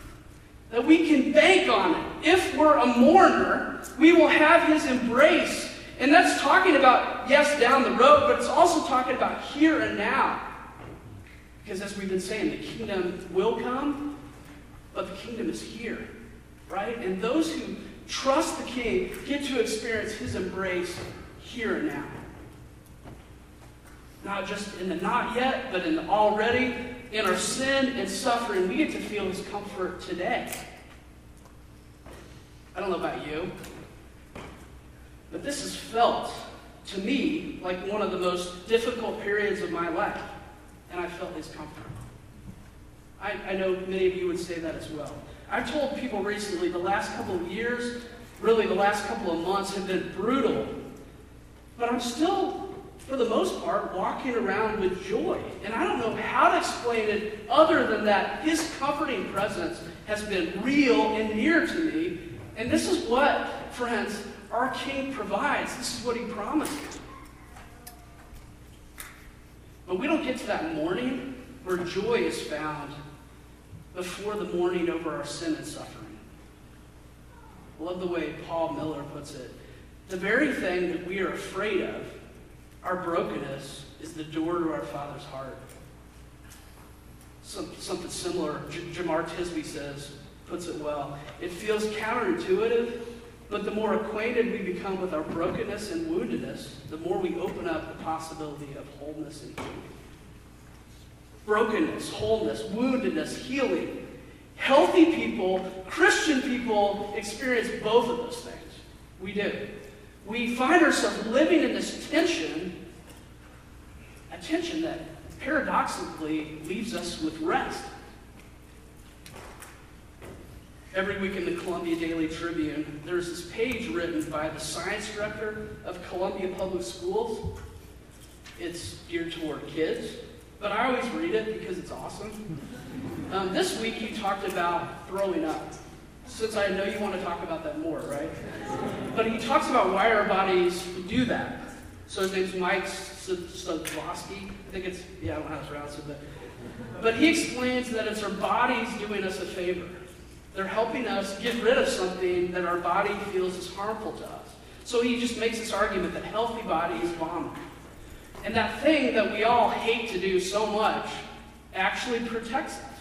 that 0.70 0.84
we 0.84 1.06
can 1.06 1.32
bank 1.32 1.68
on 1.68 1.94
it. 1.94 2.28
If 2.28 2.56
we're 2.56 2.76
a 2.78 2.86
mourner, 2.86 3.82
we 3.98 4.12
will 4.12 4.28
have 4.28 4.68
his 4.68 4.86
embrace. 4.86 5.63
And 5.98 6.12
that's 6.12 6.40
talking 6.40 6.76
about, 6.76 7.28
yes, 7.28 7.58
down 7.60 7.82
the 7.82 7.92
road, 7.92 8.24
but 8.26 8.38
it's 8.38 8.48
also 8.48 8.86
talking 8.86 9.16
about 9.16 9.42
here 9.42 9.80
and 9.80 9.96
now. 9.96 10.40
Because 11.62 11.80
as 11.80 11.96
we've 11.96 12.08
been 12.08 12.20
saying, 12.20 12.50
the 12.50 12.58
kingdom 12.58 13.26
will 13.32 13.60
come, 13.60 14.16
but 14.92 15.08
the 15.08 15.16
kingdom 15.16 15.48
is 15.48 15.62
here, 15.62 16.08
right? 16.68 16.98
And 16.98 17.22
those 17.22 17.52
who 17.52 17.76
trust 18.06 18.58
the 18.58 18.64
king 18.64 19.12
get 19.26 19.44
to 19.44 19.60
experience 19.60 20.12
his 20.12 20.34
embrace 20.34 20.98
here 21.40 21.76
and 21.76 21.88
now. 21.88 22.04
Not 24.24 24.46
just 24.46 24.78
in 24.80 24.88
the 24.88 24.96
not 24.96 25.36
yet, 25.36 25.70
but 25.70 25.86
in 25.86 25.96
the 25.96 26.06
already. 26.06 26.74
In 27.12 27.26
our 27.26 27.36
sin 27.36 27.96
and 27.96 28.08
suffering, 28.08 28.68
we 28.68 28.76
get 28.76 28.90
to 28.92 29.00
feel 29.00 29.24
his 29.26 29.46
comfort 29.48 30.00
today. 30.00 30.52
I 32.74 32.80
don't 32.80 32.90
know 32.90 32.96
about 32.96 33.24
you, 33.26 33.52
but 35.34 35.42
this 35.42 35.62
has 35.62 35.74
felt 35.74 36.30
to 36.86 37.00
me 37.00 37.58
like 37.60 37.84
one 37.90 38.00
of 38.00 38.12
the 38.12 38.18
most 38.18 38.68
difficult 38.68 39.20
periods 39.20 39.62
of 39.62 39.72
my 39.72 39.88
life, 39.88 40.20
and 40.92 41.00
I 41.00 41.08
felt 41.08 41.34
his 41.34 41.48
comfort. 41.48 41.90
I, 43.20 43.32
I 43.48 43.56
know 43.56 43.72
many 43.88 44.06
of 44.06 44.14
you 44.14 44.28
would 44.28 44.38
say 44.38 44.60
that 44.60 44.76
as 44.76 44.88
well. 44.90 45.12
I've 45.50 45.68
told 45.68 45.96
people 45.96 46.22
recently 46.22 46.68
the 46.68 46.78
last 46.78 47.16
couple 47.16 47.34
of 47.34 47.48
years, 47.48 48.04
really 48.40 48.68
the 48.68 48.76
last 48.76 49.08
couple 49.08 49.32
of 49.32 49.44
months, 49.44 49.74
have 49.74 49.88
been 49.88 50.12
brutal, 50.16 50.68
but 51.76 51.92
I'm 51.92 51.98
still 51.98 52.72
for 52.98 53.16
the 53.16 53.28
most 53.28 53.60
part, 53.64 53.92
walking 53.92 54.36
around 54.36 54.78
with 54.78 55.04
joy. 55.04 55.38
And 55.64 55.74
I 55.74 55.82
don't 55.82 55.98
know 55.98 56.14
how 56.14 56.52
to 56.52 56.58
explain 56.58 57.08
it 57.08 57.40
other 57.50 57.88
than 57.88 58.04
that 58.04 58.42
his 58.44 58.72
comforting 58.78 59.30
presence 59.32 59.82
has 60.06 60.22
been 60.22 60.62
real 60.62 61.16
and 61.16 61.34
near 61.34 61.66
to 61.66 61.92
me. 61.92 62.20
And 62.56 62.70
this 62.70 62.88
is 62.88 63.06
what, 63.08 63.46
friends, 63.72 64.22
our 64.54 64.70
King 64.70 65.12
provides. 65.12 65.76
This 65.76 65.98
is 65.98 66.06
what 66.06 66.16
he 66.16 66.24
promises. 66.24 67.00
But 69.86 69.98
we 69.98 70.06
don't 70.06 70.22
get 70.22 70.38
to 70.38 70.46
that 70.46 70.74
morning 70.74 71.34
where 71.64 71.78
joy 71.78 72.14
is 72.14 72.40
found 72.40 72.94
before 73.94 74.34
the 74.34 74.44
mourning 74.44 74.88
over 74.88 75.14
our 75.14 75.26
sin 75.26 75.54
and 75.56 75.66
suffering. 75.66 76.18
I 77.80 77.82
love 77.82 78.00
the 78.00 78.06
way 78.06 78.34
Paul 78.46 78.74
Miller 78.74 79.02
puts 79.12 79.34
it. 79.34 79.52
The 80.08 80.16
very 80.16 80.52
thing 80.52 80.92
that 80.92 81.06
we 81.06 81.20
are 81.20 81.32
afraid 81.32 81.82
of 81.82 82.06
our 82.84 82.96
brokenness 82.96 83.86
is 84.00 84.12
the 84.12 84.24
door 84.24 84.58
to 84.58 84.72
our 84.72 84.84
Father's 84.84 85.24
heart. 85.24 85.58
Some, 87.42 87.72
something 87.78 88.10
similar, 88.10 88.62
J- 88.70 88.80
Jemar 88.92 89.26
Tisby 89.30 89.64
says, 89.64 90.12
puts 90.46 90.66
it 90.66 90.80
well. 90.80 91.18
It 91.40 91.50
feels 91.50 91.84
counterintuitive, 91.86 93.00
but 93.50 93.64
the 93.64 93.70
more 93.70 93.94
acquainted 93.94 94.50
we 94.50 94.58
become 94.72 95.00
with 95.00 95.14
our 95.14 95.22
brokenness 95.22 95.92
and 95.92 96.06
woundedness, 96.06 96.70
the 96.90 96.96
more 96.98 97.18
we 97.18 97.36
open 97.36 97.68
up 97.68 97.96
the 97.96 98.04
possibility 98.04 98.74
of 98.76 98.86
wholeness 98.98 99.42
and 99.42 99.58
healing. 99.58 99.82
Brokenness, 101.46 102.10
wholeness, 102.10 102.62
woundedness, 102.62 103.36
healing. 103.36 104.06
Healthy 104.56 105.06
people, 105.12 105.70
Christian 105.88 106.40
people, 106.42 107.12
experience 107.16 107.68
both 107.82 108.08
of 108.08 108.16
those 108.18 108.40
things. 108.40 108.60
We 109.20 109.32
do 109.32 109.52
we 110.26 110.54
find 110.54 110.82
ourselves 110.82 111.26
living 111.26 111.62
in 111.62 111.74
this 111.74 112.08
tension, 112.08 112.74
a 114.32 114.38
tension 114.38 114.82
that 114.82 115.00
paradoxically 115.40 116.58
leaves 116.64 116.94
us 116.94 117.20
with 117.20 117.38
rest. 117.40 117.84
Every 120.94 121.18
week 121.18 121.34
in 121.34 121.44
the 121.44 121.60
Columbia 121.60 121.96
Daily 121.96 122.28
Tribune, 122.28 123.00
there's 123.04 123.28
this 123.28 123.50
page 123.50 123.88
written 123.88 124.22
by 124.30 124.48
the 124.48 124.60
science 124.60 125.12
director 125.12 125.70
of 125.84 126.00
Columbia 126.08 126.54
Public 126.56 126.84
Schools. 126.84 127.58
It's 128.60 128.98
geared 129.08 129.32
toward 129.32 129.66
kids, 129.66 130.12
but 130.60 130.70
I 130.70 130.86
always 130.86 131.04
read 131.10 131.34
it 131.34 131.58
because 131.58 131.78
it's 131.78 131.90
awesome. 131.90 132.60
Um, 133.32 133.52
this 133.52 133.80
week, 133.80 134.00
you 134.00 134.16
talked 134.16 134.46
about 134.46 135.08
throwing 135.08 135.44
up 135.44 135.72
since 136.26 136.56
I 136.56 136.68
know 136.68 136.84
you 136.84 137.00
want 137.00 137.16
to 137.16 137.22
talk 137.24 137.42
about 137.42 137.64
that 137.64 137.80
more, 137.80 137.98
right? 138.02 138.30
But 139.16 139.26
he 139.26 139.38
talks 139.38 139.68
about 139.68 139.92
why 139.92 140.12
our 140.12 140.28
bodies 140.28 140.80
do 141.08 141.24
that. 141.24 141.58
So 142.06 142.22
his 142.22 142.32
name's 142.32 142.54
Mike 142.54 142.84
Stokowski. 142.84 144.48
I 144.48 144.70
think 144.70 144.84
it's, 144.84 145.02
yeah, 145.20 145.38
I 145.38 145.40
don't 145.40 145.60
to 145.60 145.66
pronounce 145.66 145.98
it, 145.98 146.04
but, 146.06 146.20
but 147.02 147.16
he 147.16 147.26
explains 147.26 147.90
that 147.90 148.06
it's 148.06 148.22
our 148.22 148.30
bodies 148.30 148.88
doing 149.00 149.24
us 149.24 149.40
a 149.40 149.46
favor. 149.46 149.88
They're 150.54 150.66
helping 150.66 151.08
us 151.08 151.38
get 151.40 151.60
rid 151.62 151.78
of 151.78 151.88
something 151.88 152.52
that 152.52 152.64
our 152.64 152.78
body 152.78 153.14
feels 153.32 153.56
is 153.56 153.68
harmful 153.74 154.12
to 154.12 154.24
us. 154.24 154.48
So 154.84 155.02
he 155.02 155.18
just 155.18 155.38
makes 155.38 155.58
this 155.58 155.72
argument 155.72 156.14
that 156.14 156.24
healthy 156.24 156.62
bodies 156.62 157.10
vomit. 157.12 157.58
And 158.44 158.54
that 158.54 158.80
thing 158.80 159.14
that 159.14 159.32
we 159.32 159.44
all 159.44 159.70
hate 159.70 160.10
to 160.10 160.20
do 160.20 160.38
so 160.38 160.66
much 160.66 161.08
actually 161.74 162.20
protects 162.20 162.74
us. 162.74 163.00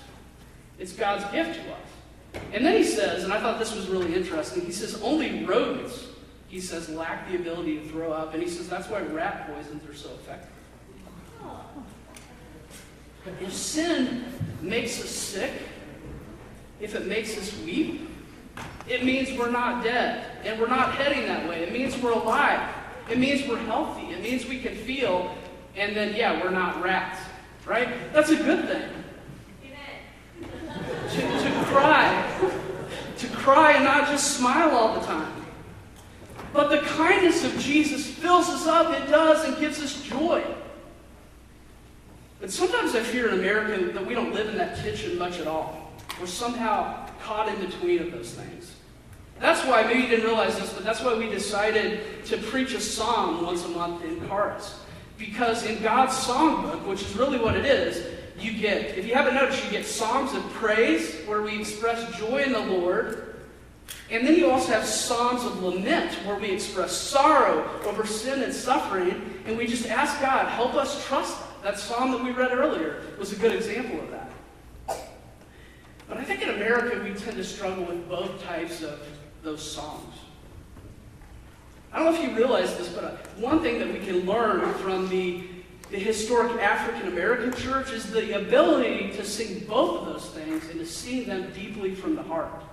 It's 0.79 0.93
God's 0.93 1.25
gift 1.31 1.55
to 1.55 1.73
us. 1.73 2.41
And 2.53 2.65
then 2.65 2.75
he 2.75 2.83
says, 2.83 3.23
and 3.23 3.31
I 3.31 3.39
thought 3.39 3.59
this 3.59 3.75
was 3.75 3.87
really 3.87 4.15
interesting, 4.15 4.65
he 4.65 4.71
says, 4.71 4.99
only 5.01 5.43
rodents, 5.43 6.07
he 6.47 6.59
says, 6.59 6.89
lack 6.89 7.29
the 7.29 7.35
ability 7.35 7.79
to 7.79 7.89
throw 7.89 8.11
up. 8.11 8.33
And 8.33 8.41
he 8.41 8.49
says 8.49 8.67
that's 8.67 8.87
why 8.87 9.01
rat 9.01 9.47
poisons 9.47 9.87
are 9.87 9.93
so 9.93 10.09
effective. 10.09 10.49
If 13.41 13.53
sin 13.53 14.25
makes 14.61 15.01
us 15.01 15.09
sick, 15.09 15.51
if 16.83 16.95
it 16.95 17.07
makes 17.07 17.37
us 17.37 17.57
weep, 17.63 18.09
it 18.87 19.05
means 19.05 19.37
we're 19.39 19.49
not 19.49 19.83
dead 19.83 20.25
and 20.43 20.59
we're 20.59 20.67
not 20.67 20.93
heading 20.93 21.25
that 21.27 21.47
way. 21.47 21.63
It 21.63 21.71
means 21.71 21.97
we're 21.97 22.11
alive. 22.11 22.69
It 23.09 23.17
means 23.17 23.47
we're 23.47 23.57
healthy. 23.57 24.07
It 24.07 24.21
means 24.21 24.45
we 24.45 24.59
can 24.59 24.75
feel, 24.75 25.33
and 25.75 25.95
then, 25.95 26.15
yeah, 26.15 26.43
we're 26.43 26.51
not 26.51 26.83
rats, 26.83 27.19
right? 27.65 27.89
That's 28.13 28.29
a 28.29 28.35
good 28.35 28.67
thing 28.67 28.83
to, 31.13 31.21
to 31.21 31.63
cry, 31.65 32.39
to 33.17 33.27
cry 33.27 33.73
and 33.73 33.83
not 33.83 34.07
just 34.07 34.37
smile 34.37 34.71
all 34.71 34.99
the 34.99 35.05
time. 35.05 35.31
But 36.51 36.69
the 36.69 36.79
kindness 36.89 37.43
of 37.43 37.57
Jesus 37.59 38.05
fills 38.05 38.47
us 38.49 38.67
up, 38.67 38.93
it 38.93 39.09
does, 39.09 39.45
and 39.45 39.57
gives 39.57 39.81
us 39.81 40.01
joy. 40.03 40.43
But 42.39 42.51
sometimes 42.51 42.93
I 42.95 43.01
fear 43.01 43.29
in 43.29 43.39
America 43.39 43.91
that 43.93 44.05
we 44.05 44.13
don't 44.13 44.33
live 44.33 44.49
in 44.49 44.57
that 44.57 44.77
tension 44.77 45.17
much 45.17 45.39
at 45.39 45.47
all. 45.47 45.82
We're 46.19 46.27
somehow 46.27 47.07
caught 47.23 47.47
in 47.49 47.65
between 47.65 48.01
of 48.01 48.11
those 48.11 48.33
things. 48.33 48.75
That's 49.39 49.65
why, 49.67 49.83
maybe 49.83 50.01
you 50.01 50.07
didn't 50.07 50.25
realize 50.25 50.57
this, 50.57 50.71
but 50.73 50.83
that's 50.83 51.01
why 51.01 51.15
we 51.15 51.29
decided 51.29 52.25
to 52.25 52.37
preach 52.37 52.73
a 52.73 52.79
psalm 52.79 53.45
once 53.45 53.65
a 53.65 53.69
month 53.69 54.03
in 54.05 54.25
Charis. 54.27 54.79
Because 55.17 55.65
in 55.65 55.81
God's 55.81 56.13
songbook, 56.13 56.85
which 56.85 57.01
is 57.01 57.15
really 57.15 57.39
what 57.39 57.55
it 57.55 57.65
is, 57.65 58.05
you 58.39 58.53
get, 58.53 58.97
if 58.97 59.05
you 59.05 59.13
haven't 59.13 59.35
noticed, 59.35 59.63
you 59.65 59.71
get 59.71 59.85
songs 59.85 60.33
of 60.33 60.41
praise 60.53 61.15
where 61.25 61.41
we 61.41 61.59
express 61.59 62.17
joy 62.17 62.43
in 62.43 62.51
the 62.51 62.59
Lord. 62.59 63.35
And 64.09 64.25
then 64.25 64.35
you 64.35 64.49
also 64.49 64.71
have 64.71 64.85
songs 64.85 65.43
of 65.43 65.61
lament 65.61 66.13
where 66.25 66.37
we 66.37 66.51
express 66.51 66.91
sorrow 66.91 67.69
over 67.85 68.05
sin 68.05 68.43
and 68.43 68.53
suffering. 68.53 69.39
And 69.45 69.57
we 69.57 69.67
just 69.67 69.87
ask 69.87 70.19
God, 70.21 70.47
help 70.47 70.75
us 70.75 71.05
trust 71.07 71.39
that. 71.39 71.53
That 71.63 71.79
psalm 71.79 72.11
that 72.11 72.21
we 72.21 72.31
read 72.31 72.51
earlier 72.51 73.01
was 73.17 73.31
a 73.31 73.37
good 73.37 73.55
example 73.55 74.01
of 74.01 74.11
that. 74.11 74.22
But 76.13 76.21
I 76.21 76.25
think 76.25 76.43
in 76.43 76.49
America 76.49 77.01
we 77.03 77.15
tend 77.15 77.37
to 77.37 77.43
struggle 77.43 77.85
with 77.85 78.07
both 78.07 78.43
types 78.43 78.83
of 78.83 78.99
those 79.41 79.63
songs. 79.63 80.13
I 81.91 81.97
don't 81.97 82.13
know 82.13 82.19
if 82.19 82.29
you 82.29 82.37
realize 82.37 82.77
this, 82.77 82.87
but 82.89 83.03
uh, 83.03 83.09
one 83.37 83.63
thing 83.63 83.79
that 83.79 83.91
we 83.91 83.97
can 83.97 84.19
learn 84.27 84.71
from 84.75 85.09
the 85.09 85.43
the 85.89 85.97
historic 85.97 86.51
African 86.61 87.07
American 87.07 87.51
church 87.59 87.91
is 87.91 88.11
the 88.11 88.37
ability 88.37 89.11
to 89.13 89.25
sing 89.25 89.65
both 89.67 90.01
of 90.01 90.13
those 90.13 90.29
things 90.29 90.63
and 90.69 90.79
to 90.79 90.85
sing 90.85 91.25
them 91.25 91.51
deeply 91.55 91.95
from 91.95 92.15
the 92.15 92.23
heart. 92.23 92.63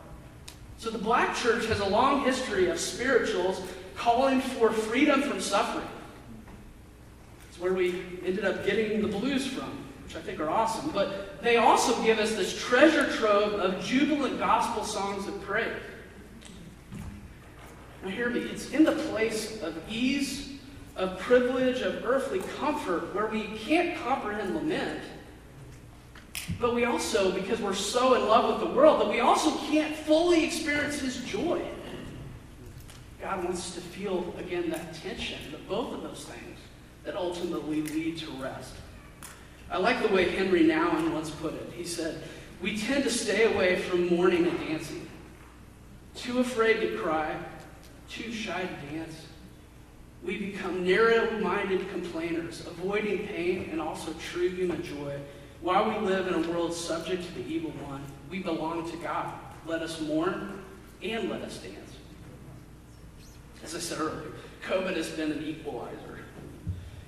So 0.77 0.91
the 0.91 0.99
black 0.99 1.35
church 1.35 1.65
has 1.67 1.81
a 1.81 1.89
long 1.89 2.25
history 2.25 2.69
of 2.69 2.79
spirituals 2.79 3.63
calling 3.97 4.43
for 4.43 4.71
freedom 4.71 5.23
from 5.23 5.41
suffering. 5.41 5.89
It's 7.49 7.59
where 7.59 7.73
we 7.73 8.03
ended 8.23 8.45
up 8.45 8.67
getting 8.67 9.01
the 9.01 9.09
blues 9.09 9.47
from, 9.47 9.79
which 10.11 10.21
I 10.21 10.27
think 10.27 10.41
are 10.41 10.51
awesome. 10.51 10.91
But 10.91 11.41
they 11.41 11.57
also 11.57 12.01
give 12.03 12.19
us 12.19 12.33
this 12.33 12.61
treasure 12.61 13.07
trove 13.13 13.55
of 13.55 13.83
jubilant 13.85 14.41
gospel 14.41 14.85
songs 14.85 15.29
of 15.29 15.41
praise. 15.43 15.69
Now, 18.03 18.11
hear 18.11 18.29
me, 18.29 18.41
it's 18.41 18.71
in 18.71 18.83
the 18.83 18.93
place 18.93 19.63
of 19.63 19.77
ease 19.89 20.55
of 20.97 21.19
privilege, 21.19 21.83
of 21.83 22.05
earthly 22.05 22.41
comfort, 22.59 23.15
where 23.15 23.27
we 23.27 23.45
can't 23.59 23.97
comprehend 24.03 24.55
lament, 24.55 25.01
But 26.59 26.75
we 26.75 26.85
also, 26.85 27.31
because 27.31 27.61
we're 27.61 27.75
so 27.75 28.15
in 28.15 28.27
love 28.27 28.61
with 28.61 28.69
the 28.69 28.75
world, 28.75 29.01
that 29.01 29.09
we 29.09 29.21
also 29.21 29.57
can't 29.71 29.95
fully 29.95 30.45
experience 30.45 30.99
His 30.99 31.19
joy. 31.25 31.63
God 33.21 33.45
wants 33.45 33.61
us 33.61 33.75
to 33.75 33.81
feel, 33.81 34.35
again, 34.39 34.71
that 34.71 34.95
tension, 34.95 35.39
that 35.53 35.69
both 35.69 35.95
of 35.95 36.03
those 36.03 36.25
things 36.25 36.59
that 37.05 37.15
ultimately 37.15 37.83
lead 37.83 38.19
to 38.19 38.31
rest. 38.43 38.75
I 39.71 39.79
like 39.79 40.03
the 40.03 40.13
way 40.13 40.29
Henri 40.37 40.65
Nouwen 40.65 41.13
once 41.13 41.31
put 41.31 41.55
it. 41.55 41.73
He 41.75 41.85
said, 41.85 42.23
We 42.61 42.77
tend 42.77 43.05
to 43.05 43.11
stay 43.11 43.53
away 43.53 43.77
from 43.77 44.09
mourning 44.09 44.47
and 44.47 44.59
dancing, 44.59 45.09
too 46.17 46.41
afraid 46.41 46.81
to 46.81 46.99
cry, 46.99 47.37
too 48.09 48.33
shy 48.33 48.63
to 48.63 48.97
dance. 48.97 49.27
We 50.25 50.39
become 50.39 50.85
narrow 50.85 51.39
minded 51.39 51.89
complainers, 51.91 52.67
avoiding 52.67 53.27
pain 53.29 53.69
and 53.71 53.81
also 53.81 54.13
true 54.15 54.49
human 54.51 54.83
joy. 54.83 55.19
While 55.63 55.89
we 55.89 56.07
live 56.07 56.27
in 56.27 56.35
a 56.35 56.51
world 56.51 56.75
subject 56.75 57.25
to 57.25 57.35
the 57.35 57.47
evil 57.47 57.71
one, 57.87 58.03
we 58.29 58.41
belong 58.41 58.91
to 58.91 58.97
God. 58.99 59.33
Let 59.67 59.83
us 59.83 60.01
mourn 60.01 60.63
and 61.03 61.31
let 61.31 61.43
us 61.43 61.59
dance. 61.59 61.77
As 63.63 63.75
I 63.75 63.79
said 63.79 64.01
earlier, 64.01 64.33
COVID 64.67 64.97
has 64.97 65.11
been 65.11 65.33
an 65.33 65.45
equalizer. 65.45 66.10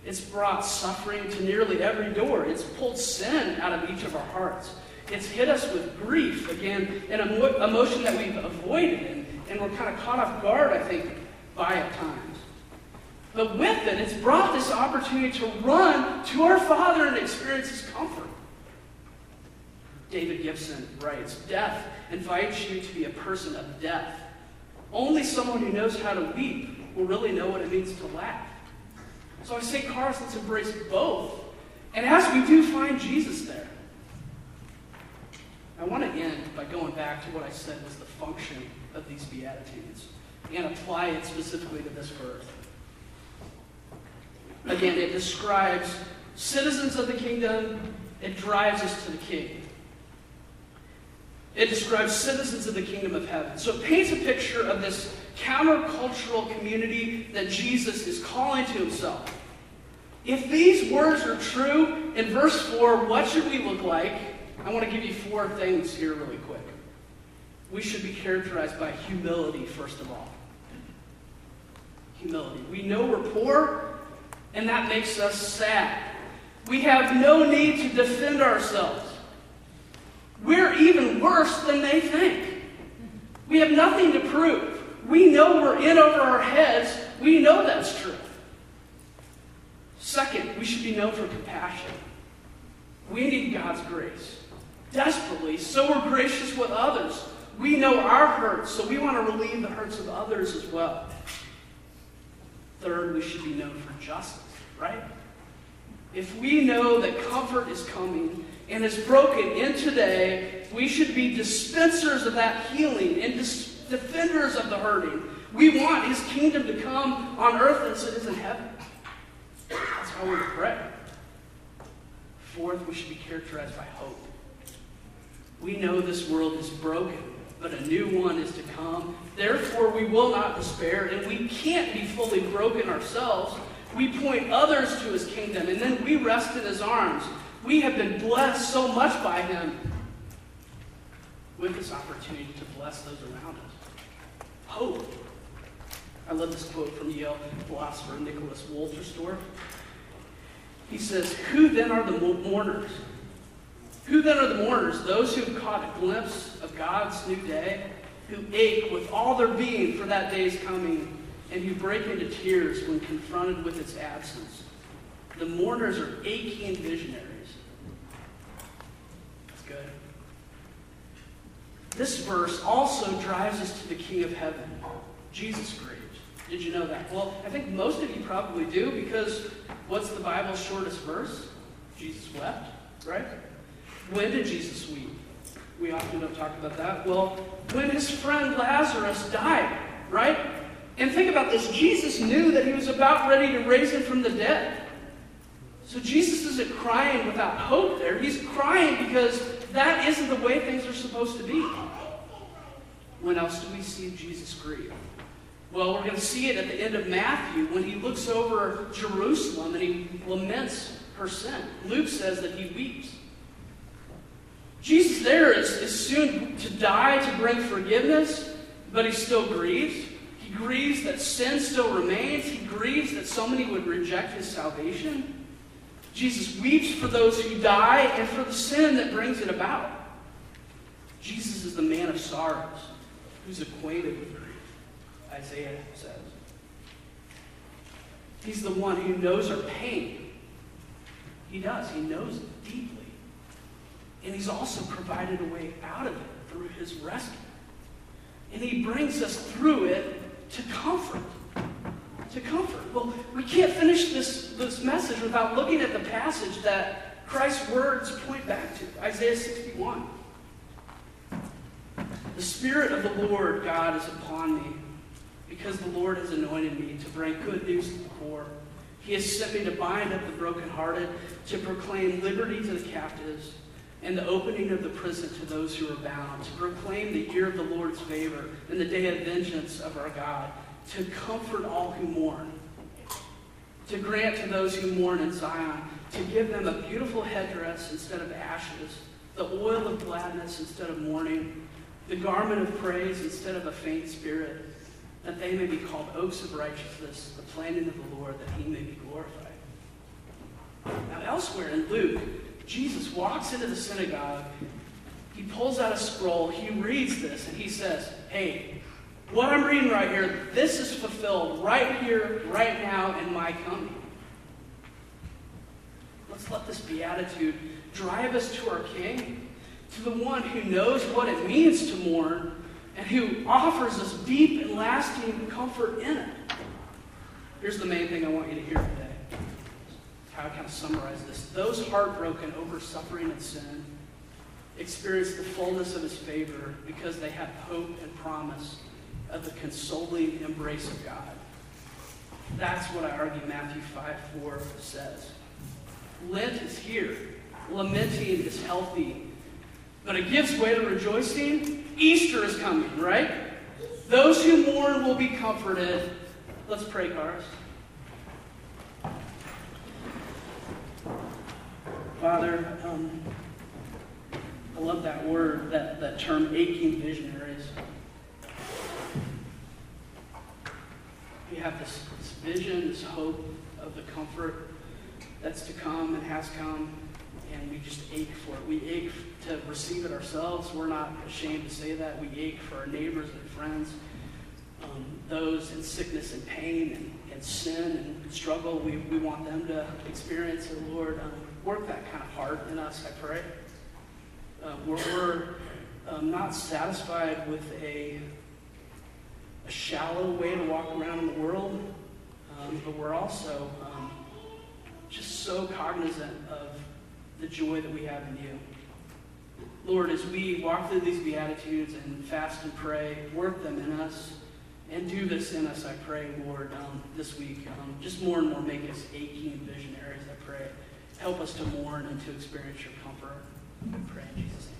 It's 0.05 0.21
brought 0.21 0.65
suffering 0.65 1.29
to 1.31 1.45
nearly 1.45 1.83
every 1.83 2.13
door. 2.13 2.45
It's 2.45 2.65
pulled 2.65 2.99
sin 2.99 3.61
out 3.61 3.73
of 3.73 3.91
each 3.91 4.03
of 4.05 4.17
our 4.17 4.27
hearts. 4.27 4.75
It's 5.11 5.27
hit 5.29 5.49
us 5.49 5.71
with 5.73 6.01
grief, 6.01 6.51
again, 6.51 7.03
an 7.11 7.21
emotion 7.21 8.03
that 8.05 8.17
we've 8.17 8.37
avoided, 8.37 9.01
and, 9.03 9.27
and 9.49 9.61
we're 9.61 9.77
kind 9.77 9.95
of 9.95 10.01
caught 10.01 10.19
off 10.19 10.43
guard, 10.43 10.73
I 10.73 10.83
think, 10.83 11.13
by 11.55 11.75
at 11.75 11.93
times. 11.95 12.39
But 13.35 13.59
with 13.59 13.87
it, 13.87 13.99
it's 13.99 14.15
brought 14.15 14.53
this 14.53 14.71
opportunity 14.71 15.39
to 15.39 15.47
run 15.61 16.25
to 16.27 16.43
our 16.43 16.59
Father 16.59 17.07
and 17.07 17.17
experience 17.17 17.69
His 17.69 17.89
comfort. 17.91 18.29
David 20.11 20.43
Gibson 20.43 20.87
writes 21.01 21.37
Death 21.49 21.87
invites 22.11 22.69
you 22.69 22.81
to 22.81 22.95
be 22.95 23.05
a 23.05 23.11
person 23.11 23.57
of 23.57 23.81
death. 23.81 24.21
Only 24.93 25.25
someone 25.25 25.59
who 25.61 25.73
knows 25.73 25.99
how 26.01 26.13
to 26.13 26.33
weep 26.37 26.95
will 26.95 27.07
really 27.07 27.33
know 27.33 27.49
what 27.49 27.63
it 27.63 27.73
means 27.73 27.95
to 27.95 28.07
laugh. 28.09 28.47
So 29.45 29.57
I 29.57 29.61
say, 29.61 29.83
cars, 29.83 30.21
let's 30.21 30.37
embrace 30.37 30.73
both. 30.91 31.41
And 31.95 32.07
as 32.07 32.33
we 32.33 32.47
do, 32.47 32.63
find 32.63 33.01
Jesus 33.01 33.43
there. 33.43 33.69
I 35.81 35.85
want 35.85 36.05
to 36.05 36.09
end 36.11 36.43
by 36.57 36.65
going 36.65 36.93
back 36.93 37.25
to 37.25 37.31
what 37.33 37.43
I 37.43 37.51
said 37.51 37.83
was 37.85 37.97
the 37.97 38.05
function 38.05 38.63
of 38.95 39.09
these 39.09 39.25
Beatitudes 39.25 40.07
and 40.55 40.67
apply 40.67 41.09
it 41.09 41.25
specifically 41.25 41.83
to 41.83 41.89
this 41.91 42.09
verse. 42.11 42.45
Again, 44.67 44.97
it 44.97 45.11
describes 45.11 45.93
citizens 46.37 46.97
of 46.97 47.09
the 47.09 47.15
kingdom, 47.15 47.95
it 48.21 48.37
drives 48.37 48.83
us 48.83 49.05
to 49.07 49.13
the 49.13 49.19
king. 49.19 49.63
It 51.57 51.69
describes 51.69 52.15
citizens 52.15 52.67
of 52.67 52.75
the 52.75 52.83
kingdom 52.83 53.15
of 53.15 53.29
heaven. 53.29 53.59
So 53.59 53.75
it 53.75 53.83
paints 53.83 54.13
a 54.13 54.17
picture 54.17 54.63
of 54.63 54.81
this 54.81 55.15
countercultural 55.43 56.57
community 56.59 57.29
that 57.33 57.49
Jesus 57.49 58.07
is 58.07 58.23
calling 58.25 58.65
to 58.67 58.73
himself. 58.73 59.37
If 60.25 60.49
these 60.51 60.93
words 60.93 61.25
are 61.25 61.37
true, 61.39 62.13
in 62.15 62.27
verse 62.27 62.69
4, 62.69 63.07
what 63.07 63.29
should 63.29 63.51
we 63.51 63.59
look 63.59 63.83
like? 63.83 64.13
I 64.65 64.73
want 64.73 64.85
to 64.85 64.91
give 64.91 65.05
you 65.05 65.13
four 65.13 65.49
things 65.51 65.95
here, 65.95 66.15
really 66.15 66.37
quick. 66.39 66.61
We 67.73 67.83
should 67.83 68.03
be 68.03 68.13
characterized 68.13 68.79
by 68.79 68.93
humility, 68.93 69.65
first 69.65 70.01
of 70.01 70.11
all. 70.11 70.29
Humility. 72.19 72.65
We 72.71 72.83
know 72.83 73.05
we're 73.05 73.31
poor, 73.31 73.99
and 74.55 74.69
that 74.69 74.89
makes 74.89 75.19
us 75.19 75.35
sad. 75.35 75.99
We 76.69 76.83
have 76.83 77.17
no 77.17 77.51
need 77.51 77.79
to 77.79 77.89
defend 77.89 78.41
ourselves. 78.41 79.03
We're 80.45 80.75
even 80.75 81.21
worse 81.21 81.63
than 81.63 81.83
they 81.83 82.01
think. 82.01 82.63
We 83.49 83.59
have 83.59 83.73
nothing 83.73 84.13
to 84.13 84.21
prove. 84.21 84.72
We 85.09 85.31
know 85.31 85.61
we're 85.61 85.79
in 85.79 85.99
over 85.99 86.21
our 86.21 86.43
heads. 86.43 86.97
We 87.21 87.41
know 87.41 87.65
that's 87.65 88.01
true. 88.01 88.15
Second, 89.99 90.59
we 90.59 90.65
should 90.65 90.83
be 90.83 90.97
known 90.97 91.13
for 91.13 91.27
compassion. 91.29 91.91
We 93.11 93.29
need 93.29 93.53
God's 93.53 93.81
grace 93.83 94.39
desperately, 94.93 95.57
so 95.57 95.91
we're 95.91 96.09
gracious 96.09 96.57
with 96.57 96.71
others. 96.71 97.29
We 97.59 97.77
know 97.77 98.01
our 98.01 98.27
hurts, 98.27 98.71
so 98.71 98.87
we 98.87 98.99
want 98.99 99.17
to 99.17 99.33
relieve 99.33 99.63
the 99.63 99.69
hurts 99.69 99.99
of 99.99 100.09
others 100.09 100.55
as 100.55 100.67
well. 100.67 101.09
Third, 102.81 103.15
we 103.15 103.23
should 103.23 103.45
be 103.45 103.55
known 103.55 103.79
for 103.81 104.03
justice, 104.03 104.43
right? 104.79 105.03
If 106.15 106.37
we 106.39 106.65
know 106.65 107.01
that 107.01 107.23
comfort 107.31 107.69
is 107.69 107.85
coming 107.87 108.45
and 108.69 108.85
is 108.85 108.99
broken 108.99 109.53
in 109.53 109.75
today, 109.75 110.67
we 110.75 110.89
should 110.89 111.15
be 111.15 111.35
dispensers 111.35 112.27
of 112.27 112.35
that 112.35 112.67
healing 112.67 113.23
and 113.23 113.35
dis- 113.35 113.72
defenders 113.83 114.57
of 114.57 114.71
the 114.71 114.79
hurting. 114.79 115.23
We 115.53 115.81
want 115.81 116.07
his 116.07 116.23
kingdom 116.25 116.67
to 116.67 116.81
come 116.81 117.39
on 117.39 117.61
earth 117.61 117.83
as 117.91 118.05
it 118.05 118.15
is 118.17 118.27
in 118.27 118.35
heaven. 118.35 118.69
That's 119.69 120.11
how 120.11 120.31
we 120.31 120.37
pray. 120.37 120.79
Fourth, 122.55 122.87
we 122.87 122.95
should 122.95 123.09
be 123.09 123.17
characterized 123.17 123.77
by 123.77 123.85
hope. 123.85 124.19
We 125.61 125.77
know 125.77 126.01
this 126.01 126.29
world 126.29 126.55
is 126.55 126.69
broken, 126.69 127.23
but 127.61 127.73
a 127.73 127.87
new 127.87 128.21
one 128.21 128.39
is 128.39 128.53
to 128.57 128.63
come. 128.75 129.17
Therefore, 129.37 129.89
we 129.91 130.05
will 130.05 130.31
not 130.31 130.57
despair, 130.57 131.07
and 131.07 131.27
we 131.27 131.49
can't 131.49 131.93
be 131.93 132.05
fully 132.05 132.41
broken 132.41 132.89
ourselves. 132.89 133.55
We 133.97 134.19
point 134.19 134.51
others 134.51 135.01
to 135.03 135.13
his 135.13 135.27
kingdom, 135.27 135.69
and 135.69 135.81
then 135.81 136.05
we 136.05 136.17
rest 136.17 136.57
in 136.57 136.65
his 136.65 136.81
arms. 136.81 137.23
We 137.65 137.81
have 137.83 137.97
been 137.97 138.19
blessed 138.19 138.73
so 138.73 138.89
much 138.89 139.23
by 139.23 139.43
him 139.43 139.79
with 141.59 141.77
this 141.77 141.93
opportunity 141.93 142.49
to 142.59 142.65
bless 142.77 143.03
those 143.03 143.23
around 143.23 143.57
us. 143.57 143.62
Hope. 144.73 145.05
I 146.31 146.33
love 146.33 146.51
this 146.51 146.65
quote 146.71 146.97
from 146.97 147.11
Yale 147.11 147.37
philosopher 147.67 148.19
Nicholas 148.19 148.63
Wolterstorff. 148.73 149.37
He 150.91 150.97
says, 150.97 151.35
Who 151.35 151.69
then 151.69 151.93
are 151.93 152.11
the 152.11 152.19
mourners? 152.19 152.91
Who 154.07 154.23
then 154.23 154.39
are 154.39 154.47
the 154.47 154.65
mourners? 154.65 155.03
Those 155.03 155.37
who 155.37 155.43
have 155.43 155.63
caught 155.63 155.85
a 155.85 156.01
glimpse 156.01 156.59
of 156.63 156.75
God's 156.75 157.29
new 157.29 157.37
day, 157.37 157.83
who 158.31 158.39
ache 158.51 158.91
with 158.91 159.13
all 159.13 159.35
their 159.35 159.49
being 159.49 159.99
for 159.99 160.07
that 160.07 160.33
day's 160.33 160.59
coming, 160.61 161.19
and 161.53 161.63
who 161.63 161.75
break 161.75 162.07
into 162.07 162.31
tears 162.31 162.89
when 162.89 162.99
confronted 163.01 163.63
with 163.67 163.79
its 163.79 163.99
absence. 163.99 164.63
The 165.39 165.45
mourners 165.45 165.99
are 165.99 166.17
aching 166.25 166.77
visionaries. 166.77 167.27
That's 169.49 169.63
good. 169.65 169.91
This 171.97 172.25
verse 172.25 172.63
also 172.63 173.13
drives 173.21 173.61
us 173.61 173.81
to 173.83 173.89
the 173.89 173.95
King 173.95 174.25
of 174.25 174.33
Heaven, 174.33 174.71
Jesus 175.33 175.79
grieves. 175.79 176.03
Did 176.49 176.63
you 176.63 176.73
know 176.73 176.87
that? 176.87 177.11
Well, 177.13 177.35
I 177.47 177.51
think 177.51 177.69
most 177.69 178.03
of 178.03 178.15
you 178.15 178.23
probably 178.25 178.65
do 178.67 178.91
because 178.91 179.49
what's 179.89 180.11
the 180.11 180.21
Bible's 180.21 180.63
shortest 180.63 181.01
verse? 181.01 181.49
Jesus 181.99 182.29
wept, 182.35 182.71
right? 183.07 183.25
When 184.13 184.31
did 184.31 184.47
Jesus 184.47 184.89
weep? 184.91 185.11
We 185.81 185.91
often 185.91 186.21
don't 186.21 186.37
talk 186.37 186.53
about 186.59 186.77
that. 186.77 187.07
Well, 187.07 187.37
when 187.73 187.91
his 187.91 188.11
friend 188.11 188.57
Lazarus 188.57 189.31
died, 189.31 189.79
right? 190.11 190.39
And 190.99 191.11
think 191.11 191.31
about 191.31 191.51
this 191.51 191.71
Jesus 191.73 192.21
knew 192.21 192.51
that 192.53 192.67
he 192.67 192.73
was 192.73 192.89
about 192.89 193.29
ready 193.29 193.53
to 193.53 193.61
raise 193.61 193.93
him 193.93 194.03
from 194.03 194.23
the 194.23 194.31
dead. 194.31 194.83
So 195.87 196.01
Jesus 196.01 196.45
isn't 196.53 196.75
crying 196.77 197.27
without 197.27 197.59
hope 197.59 197.99
there. 197.99 198.19
He's 198.19 198.47
crying 198.49 199.07
because 199.07 199.43
that 199.73 200.09
isn't 200.09 200.29
the 200.29 200.47
way 200.47 200.61
things 200.61 200.87
are 200.87 200.93
supposed 200.93 201.39
to 201.39 201.45
be. 201.45 201.61
When 203.21 203.39
else 203.39 203.65
do 203.65 203.75
we 203.75 203.83
see 203.83 204.11
Jesus 204.11 204.55
grieve? 204.55 204.93
Well, 205.73 205.95
we're 205.95 206.01
going 206.01 206.15
to 206.15 206.21
see 206.21 206.51
it 206.51 206.57
at 206.57 206.69
the 206.69 206.75
end 206.75 206.95
of 206.95 207.07
Matthew 207.07 207.67
when 207.67 207.83
he 207.83 207.95
looks 207.95 208.29
over 208.29 208.87
Jerusalem 208.93 209.75
and 209.75 209.83
he 209.83 210.09
laments 210.27 210.99
her 211.17 211.29
sin. 211.29 211.63
Luke 211.87 212.09
says 212.09 212.41
that 212.43 212.53
he 212.53 212.75
weeps. 212.75 213.15
Jesus 214.83 215.23
there 215.23 215.57
is, 215.57 215.71
is 215.71 216.07
soon 216.07 216.57
to 216.57 216.71
die 216.75 217.25
to 217.25 217.37
bring 217.39 217.61
forgiveness, 217.61 218.55
but 218.93 219.07
he 219.07 219.13
still 219.13 219.47
grieves. 219.47 220.09
He 220.41 220.53
grieves 220.53 221.05
that 221.05 221.21
sin 221.21 221.61
still 221.61 221.95
remains. 221.95 222.45
He 222.45 222.67
grieves 222.67 223.15
that 223.15 223.27
so 223.27 223.47
many 223.47 223.65
would 223.71 223.87
reject 223.87 224.35
his 224.35 224.47
salvation. 224.47 225.42
Jesus 226.15 226.61
weeps 226.61 226.93
for 226.95 227.07
those 227.07 227.43
who 227.43 227.59
die 227.59 228.01
and 228.01 228.29
for 228.29 228.45
the 228.45 228.53
sin 228.53 228.97
that 228.97 229.13
brings 229.13 229.41
it 229.41 229.49
about. 229.49 229.91
Jesus 231.23 231.65
is 231.65 231.75
the 231.75 231.83
man 231.83 232.09
of 232.09 232.21
sorrows 232.21 232.81
who's 233.47 233.61
acquainted 233.61 234.19
with 234.19 234.31
grief, 234.31 234.57
Isaiah 235.33 235.79
says. 235.95 236.11
He's 238.45 238.63
the 238.63 238.73
one 238.73 238.97
who 238.97 239.17
knows 239.19 239.51
our 239.51 239.63
pain. 239.63 240.31
He 241.51 241.61
does. 241.61 241.91
He 241.91 242.01
knows 242.01 242.39
it 242.39 242.65
deeply. 242.65 243.07
And 244.25 244.35
he's 244.35 244.49
also 244.49 244.85
provided 244.87 245.41
a 245.41 245.45
way 245.45 245.75
out 245.85 246.07
of 246.07 246.15
it 246.15 246.29
through 246.51 246.69
his 246.69 246.95
rescue. 246.95 247.39
And 248.53 248.63
he 248.63 248.83
brings 248.83 249.23
us 249.23 249.51
through 249.53 249.85
it 249.87 250.51
to 250.51 250.63
comfort. 250.65 251.23
To 252.33 252.41
comfort. 252.41 252.95
Well, 252.95 253.13
we 253.35 253.43
can't 253.43 253.73
finish 253.73 254.13
this, 254.13 254.55
this 254.57 254.83
message 254.83 255.21
without 255.21 255.55
looking 255.55 255.83
at 255.83 255.93
the 255.93 255.99
passage 255.99 256.63
that 256.63 257.27
Christ's 257.27 257.69
words 257.69 258.11
point 258.21 258.47
back 258.47 258.79
to 258.79 259.03
Isaiah 259.03 259.37
61. 259.37 260.09
The 262.37 262.43
Spirit 262.43 262.93
of 262.93 263.03
the 263.03 263.27
Lord 263.27 263.65
God 263.65 263.97
is 263.97 264.09
upon 264.09 264.63
me, 264.63 264.77
because 265.47 265.77
the 265.77 265.91
Lord 265.91 266.17
has 266.17 266.33
anointed 266.33 266.81
me 266.81 266.97
to 266.97 267.09
bring 267.11 267.35
good 267.43 267.67
news 267.67 267.89
to 267.89 267.99
the 267.99 268.09
poor. 268.09 268.47
He 269.01 269.13
has 269.13 269.39
sent 269.39 269.53
me 269.53 269.65
to 269.65 269.73
bind 269.73 270.15
up 270.15 270.25
the 270.25 270.33
brokenhearted, 270.33 271.11
to 271.49 271.59
proclaim 271.59 272.23
liberty 272.23 272.63
to 272.63 272.75
the 272.79 272.89
captives, 272.91 273.53
and 274.03 274.17
the 274.17 274.27
opening 274.27 274.71
of 274.71 274.83
the 274.83 274.89
prison 274.89 275.29
to 275.39 275.47
those 275.47 275.77
who 275.77 275.87
are 275.93 275.97
bound, 275.97 276.45
to 276.45 276.51
proclaim 276.53 277.13
the 277.13 277.31
year 277.33 277.49
of 277.49 277.57
the 277.57 277.63
Lord's 277.63 278.01
favor 278.01 278.49
and 278.71 278.81
the 278.81 278.87
day 278.87 279.07
of 279.07 279.27
vengeance 279.27 279.81
of 279.81 279.99
our 279.99 280.09
God, 280.11 280.51
to 280.91 281.05
comfort 281.05 281.65
all 281.65 281.93
who 281.93 282.07
mourn, 282.07 282.53
to 283.89 283.99
grant 283.99 284.37
to 284.37 284.49
those 284.49 284.75
who 284.77 284.93
mourn 284.93 285.21
in 285.21 285.33
Zion, 285.33 285.81
to 286.13 286.23
give 286.25 286.49
them 286.51 286.69
a 286.69 286.83
beautiful 286.83 287.23
headdress 287.23 287.93
instead 287.93 288.21
of 288.21 288.33
ashes, 288.33 288.99
the 289.37 289.45
oil 289.45 289.87
of 289.87 290.05
gladness 290.05 290.61
instead 290.61 290.91
of 290.91 291.01
mourning, 291.01 291.67
the 292.09 292.17
garment 292.17 292.63
of 292.63 292.79
praise 292.79 293.21
instead 293.23 293.55
of 293.55 293.67
a 293.67 293.73
faint 293.73 294.09
spirit, 294.09 294.67
that 295.25 295.39
they 295.39 295.57
may 295.57 295.67
be 295.67 295.79
called 295.79 296.09
oaks 296.15 296.43
of 296.43 296.55
righteousness, 296.55 297.33
the 297.37 297.43
planting 297.43 297.89
of 297.89 297.97
the 297.97 298.17
Lord, 298.17 298.35
that 298.39 298.51
he 298.61 298.69
may 298.69 298.81
be 298.81 298.99
glorified. 299.09 299.47
Now, 300.85 301.23
elsewhere 301.25 301.69
in 301.71 301.87
Luke, 301.89 302.21
Jesus 302.67 303.13
walks 303.15 303.53
into 303.53 303.67
the 303.67 303.77
synagogue, 303.77 304.45
he 305.35 305.45
pulls 305.45 305.79
out 305.79 305.93
a 305.93 305.97
scroll, 305.97 306.49
he 306.49 306.71
reads 306.81 307.23
this, 307.23 307.49
and 307.49 307.57
he 307.57 307.69
says, 307.69 308.13
Hey, 308.29 308.82
what 309.33 309.49
I'm 309.49 309.65
reading 309.65 309.91
right 309.91 310.11
here, 310.11 310.47
this 310.53 310.79
is 310.79 310.95
fulfilled 310.95 311.65
right 311.65 312.03
here, 312.03 312.43
right 312.47 312.83
now, 312.83 313.19
in 313.19 313.33
my 313.33 313.53
coming. 313.65 313.95
Let's 316.31 316.51
let 316.51 316.67
this 316.67 316.81
beatitude 316.81 317.55
drive 317.95 318.35
us 318.35 318.55
to 318.57 318.71
our 318.71 318.81
King, 318.81 319.49
to 319.95 320.03
the 320.03 320.11
one 320.11 320.43
who 320.43 320.69
knows 320.71 321.03
what 321.07 321.29
it 321.29 321.47
means 321.47 321.91
to 321.91 321.97
mourn, 321.97 322.63
and 322.97 323.07
who 323.07 323.47
offers 323.49 323.99
us 323.99 324.13
deep 324.25 324.63
and 324.63 324.73
lasting 324.73 325.47
comfort 325.49 326.01
in 326.01 326.17
it. 326.17 326.29
Here's 327.61 327.79
the 327.79 327.87
main 327.87 328.09
thing 328.09 328.25
I 328.27 328.29
want 328.29 328.49
you 328.49 328.57
to 328.57 328.61
hear 328.61 328.79
today 328.79 329.09
how 330.33 330.47
I 330.47 330.49
kind 330.49 330.65
of 330.65 330.73
summarize 330.73 331.23
this. 331.25 331.47
Those 331.53 331.87
heartbroken 331.89 332.55
over 332.59 332.81
suffering 332.81 333.31
and 333.31 333.41
sin 333.41 333.85
experience 334.79 335.35
the 335.35 335.43
fullness 335.43 335.95
of 335.95 336.03
his 336.03 336.17
favor 336.17 336.75
because 336.87 337.21
they 337.21 337.31
have 337.31 337.49
hope 337.69 337.91
and 338.03 338.15
promise 338.17 338.77
of 339.33 339.45
the 339.45 339.51
consoling 339.53 340.41
embrace 340.43 340.91
of 340.91 341.05
God. 341.05 341.31
That's 342.59 342.87
what 342.95 343.05
I 343.05 343.17
argue 343.17 343.47
Matthew 343.47 343.81
5 343.81 344.17
4 344.43 344.61
says. 344.79 345.31
Lent 346.29 346.61
is 346.63 346.79
here. 346.79 347.17
Lamenting 347.71 348.45
is 348.45 348.63
healthy. 348.65 349.29
But 350.05 350.17
it 350.17 350.31
gives 350.31 350.57
way 350.59 350.75
to 350.75 350.83
rejoicing. 350.83 351.85
Easter 351.97 352.45
is 352.45 352.59
coming, 352.59 352.99
right? 353.01 353.31
Those 354.09 354.45
who 354.45 354.67
mourn 354.67 355.05
will 355.07 355.15
be 355.15 355.29
comforted. 355.29 356.11
Let's 356.69 356.85
pray, 356.85 357.11
Cars. 357.11 357.45
Father, 362.21 362.79
um, 362.85 363.21
I 364.77 364.81
love 364.81 365.03
that 365.03 365.27
word, 365.27 365.71
that, 365.71 366.01
that 366.01 366.19
term, 366.19 366.55
aching 366.55 367.01
visionaries. 367.01 367.65
We 371.53 371.59
have 371.59 371.79
this, 371.79 372.03
this 372.19 372.31
vision, 372.55 372.89
this 372.89 373.03
hope 373.03 373.45
of 373.79 373.95
the 373.95 374.01
comfort 374.15 374.71
that's 375.43 375.67
to 375.67 375.75
come 375.75 376.15
and 376.15 376.23
has 376.23 376.49
come, 376.59 376.91
and 377.53 377.71
we 377.71 377.79
just 377.81 378.01
ache 378.11 378.31
for 378.47 378.55
it. 378.55 378.67
We 378.67 378.83
ache 378.89 379.13
to 379.49 379.61
receive 379.69 380.07
it 380.07 380.13
ourselves. 380.13 380.73
We're 380.73 380.87
not 380.87 381.13
ashamed 381.27 381.69
to 381.69 381.75
say 381.75 381.95
that. 381.95 382.19
We 382.23 382.29
ache 382.41 382.59
for 382.61 382.79
our 382.79 382.87
neighbors 382.87 383.29
and 383.29 383.51
friends, 383.51 383.93
um, 384.83 385.05
those 385.29 385.73
in 385.73 385.83
sickness 385.83 386.33
and 386.33 386.47
pain 386.47 386.95
and, 386.95 387.35
and 387.35 387.45
sin 387.45 388.23
and 388.23 388.33
struggle. 388.33 388.79
We, 388.79 388.97
we 388.97 389.19
want 389.19 389.45
them 389.45 389.67
to 389.67 389.87
experience 390.09 390.69
the 390.69 390.81
Lord. 390.95 391.21
Um, 391.21 391.33
work 391.67 391.87
that 391.87 392.11
kind 392.11 392.25
of 392.25 392.31
heart 392.31 392.67
in 392.71 392.79
us, 392.79 393.05
I 393.07 393.11
pray. 393.25 393.43
Uh, 394.65 394.77
we're, 394.87 394.97
we're 394.97 395.55
um, 396.09 396.31
not 396.31 396.55
satisfied 396.55 397.47
with 397.47 397.71
a, 397.83 398.21
a 399.67 399.71
shallow 399.71 400.31
way 400.33 400.55
to 400.55 400.65
walk 400.65 400.91
around 400.97 401.21
in 401.21 401.27
the 401.27 401.41
world, 401.41 401.81
um, 402.61 402.83
but 402.85 402.97
we're 402.97 403.15
also 403.15 403.71
um, 403.85 404.11
just 405.09 405.41
so 405.41 405.67
cognizant 405.67 406.37
of 406.51 406.69
the 407.41 407.47
joy 407.47 407.81
that 407.81 407.93
we 407.93 408.05
have 408.05 408.23
in 408.29 408.37
you. 408.43 408.59
Lord, 409.85 410.11
as 410.11 410.25
we 410.27 410.61
walk 410.63 410.91
through 410.91 411.01
these 411.01 411.21
Beatitudes 411.21 411.95
and 411.95 412.25
fast 412.25 412.63
and 412.63 412.75
pray, 412.77 413.19
work 413.35 413.63
them 413.63 413.79
in 413.81 414.01
us 414.01 414.33
and 414.91 415.09
do 415.09 415.27
this 415.27 415.55
in 415.55 415.67
us, 415.67 415.85
I 415.85 415.95
pray, 416.07 416.29
Lord, 416.47 416.71
um, 416.75 417.03
this 417.17 417.39
week. 417.39 417.67
Um, 417.67 417.97
just 418.01 418.23
more 418.23 418.39
and 418.39 418.51
more 418.51 418.61
make 418.61 418.89
us 418.91 419.07
aching 419.15 419.59
visionaries, 419.65 420.21
I 420.31 420.45
pray. 420.45 420.67
Help 421.19 421.41
us 421.41 421.55
to 421.55 421.65
mourn 421.69 422.07
and 422.07 422.21
to 422.27 422.31
experience 422.31 422.83
your 422.83 422.93
comfort. 423.03 423.43
I 423.93 424.13
pray 424.13 424.25
in 424.37 424.43
Jesus' 424.43 424.67
name. 424.67 424.72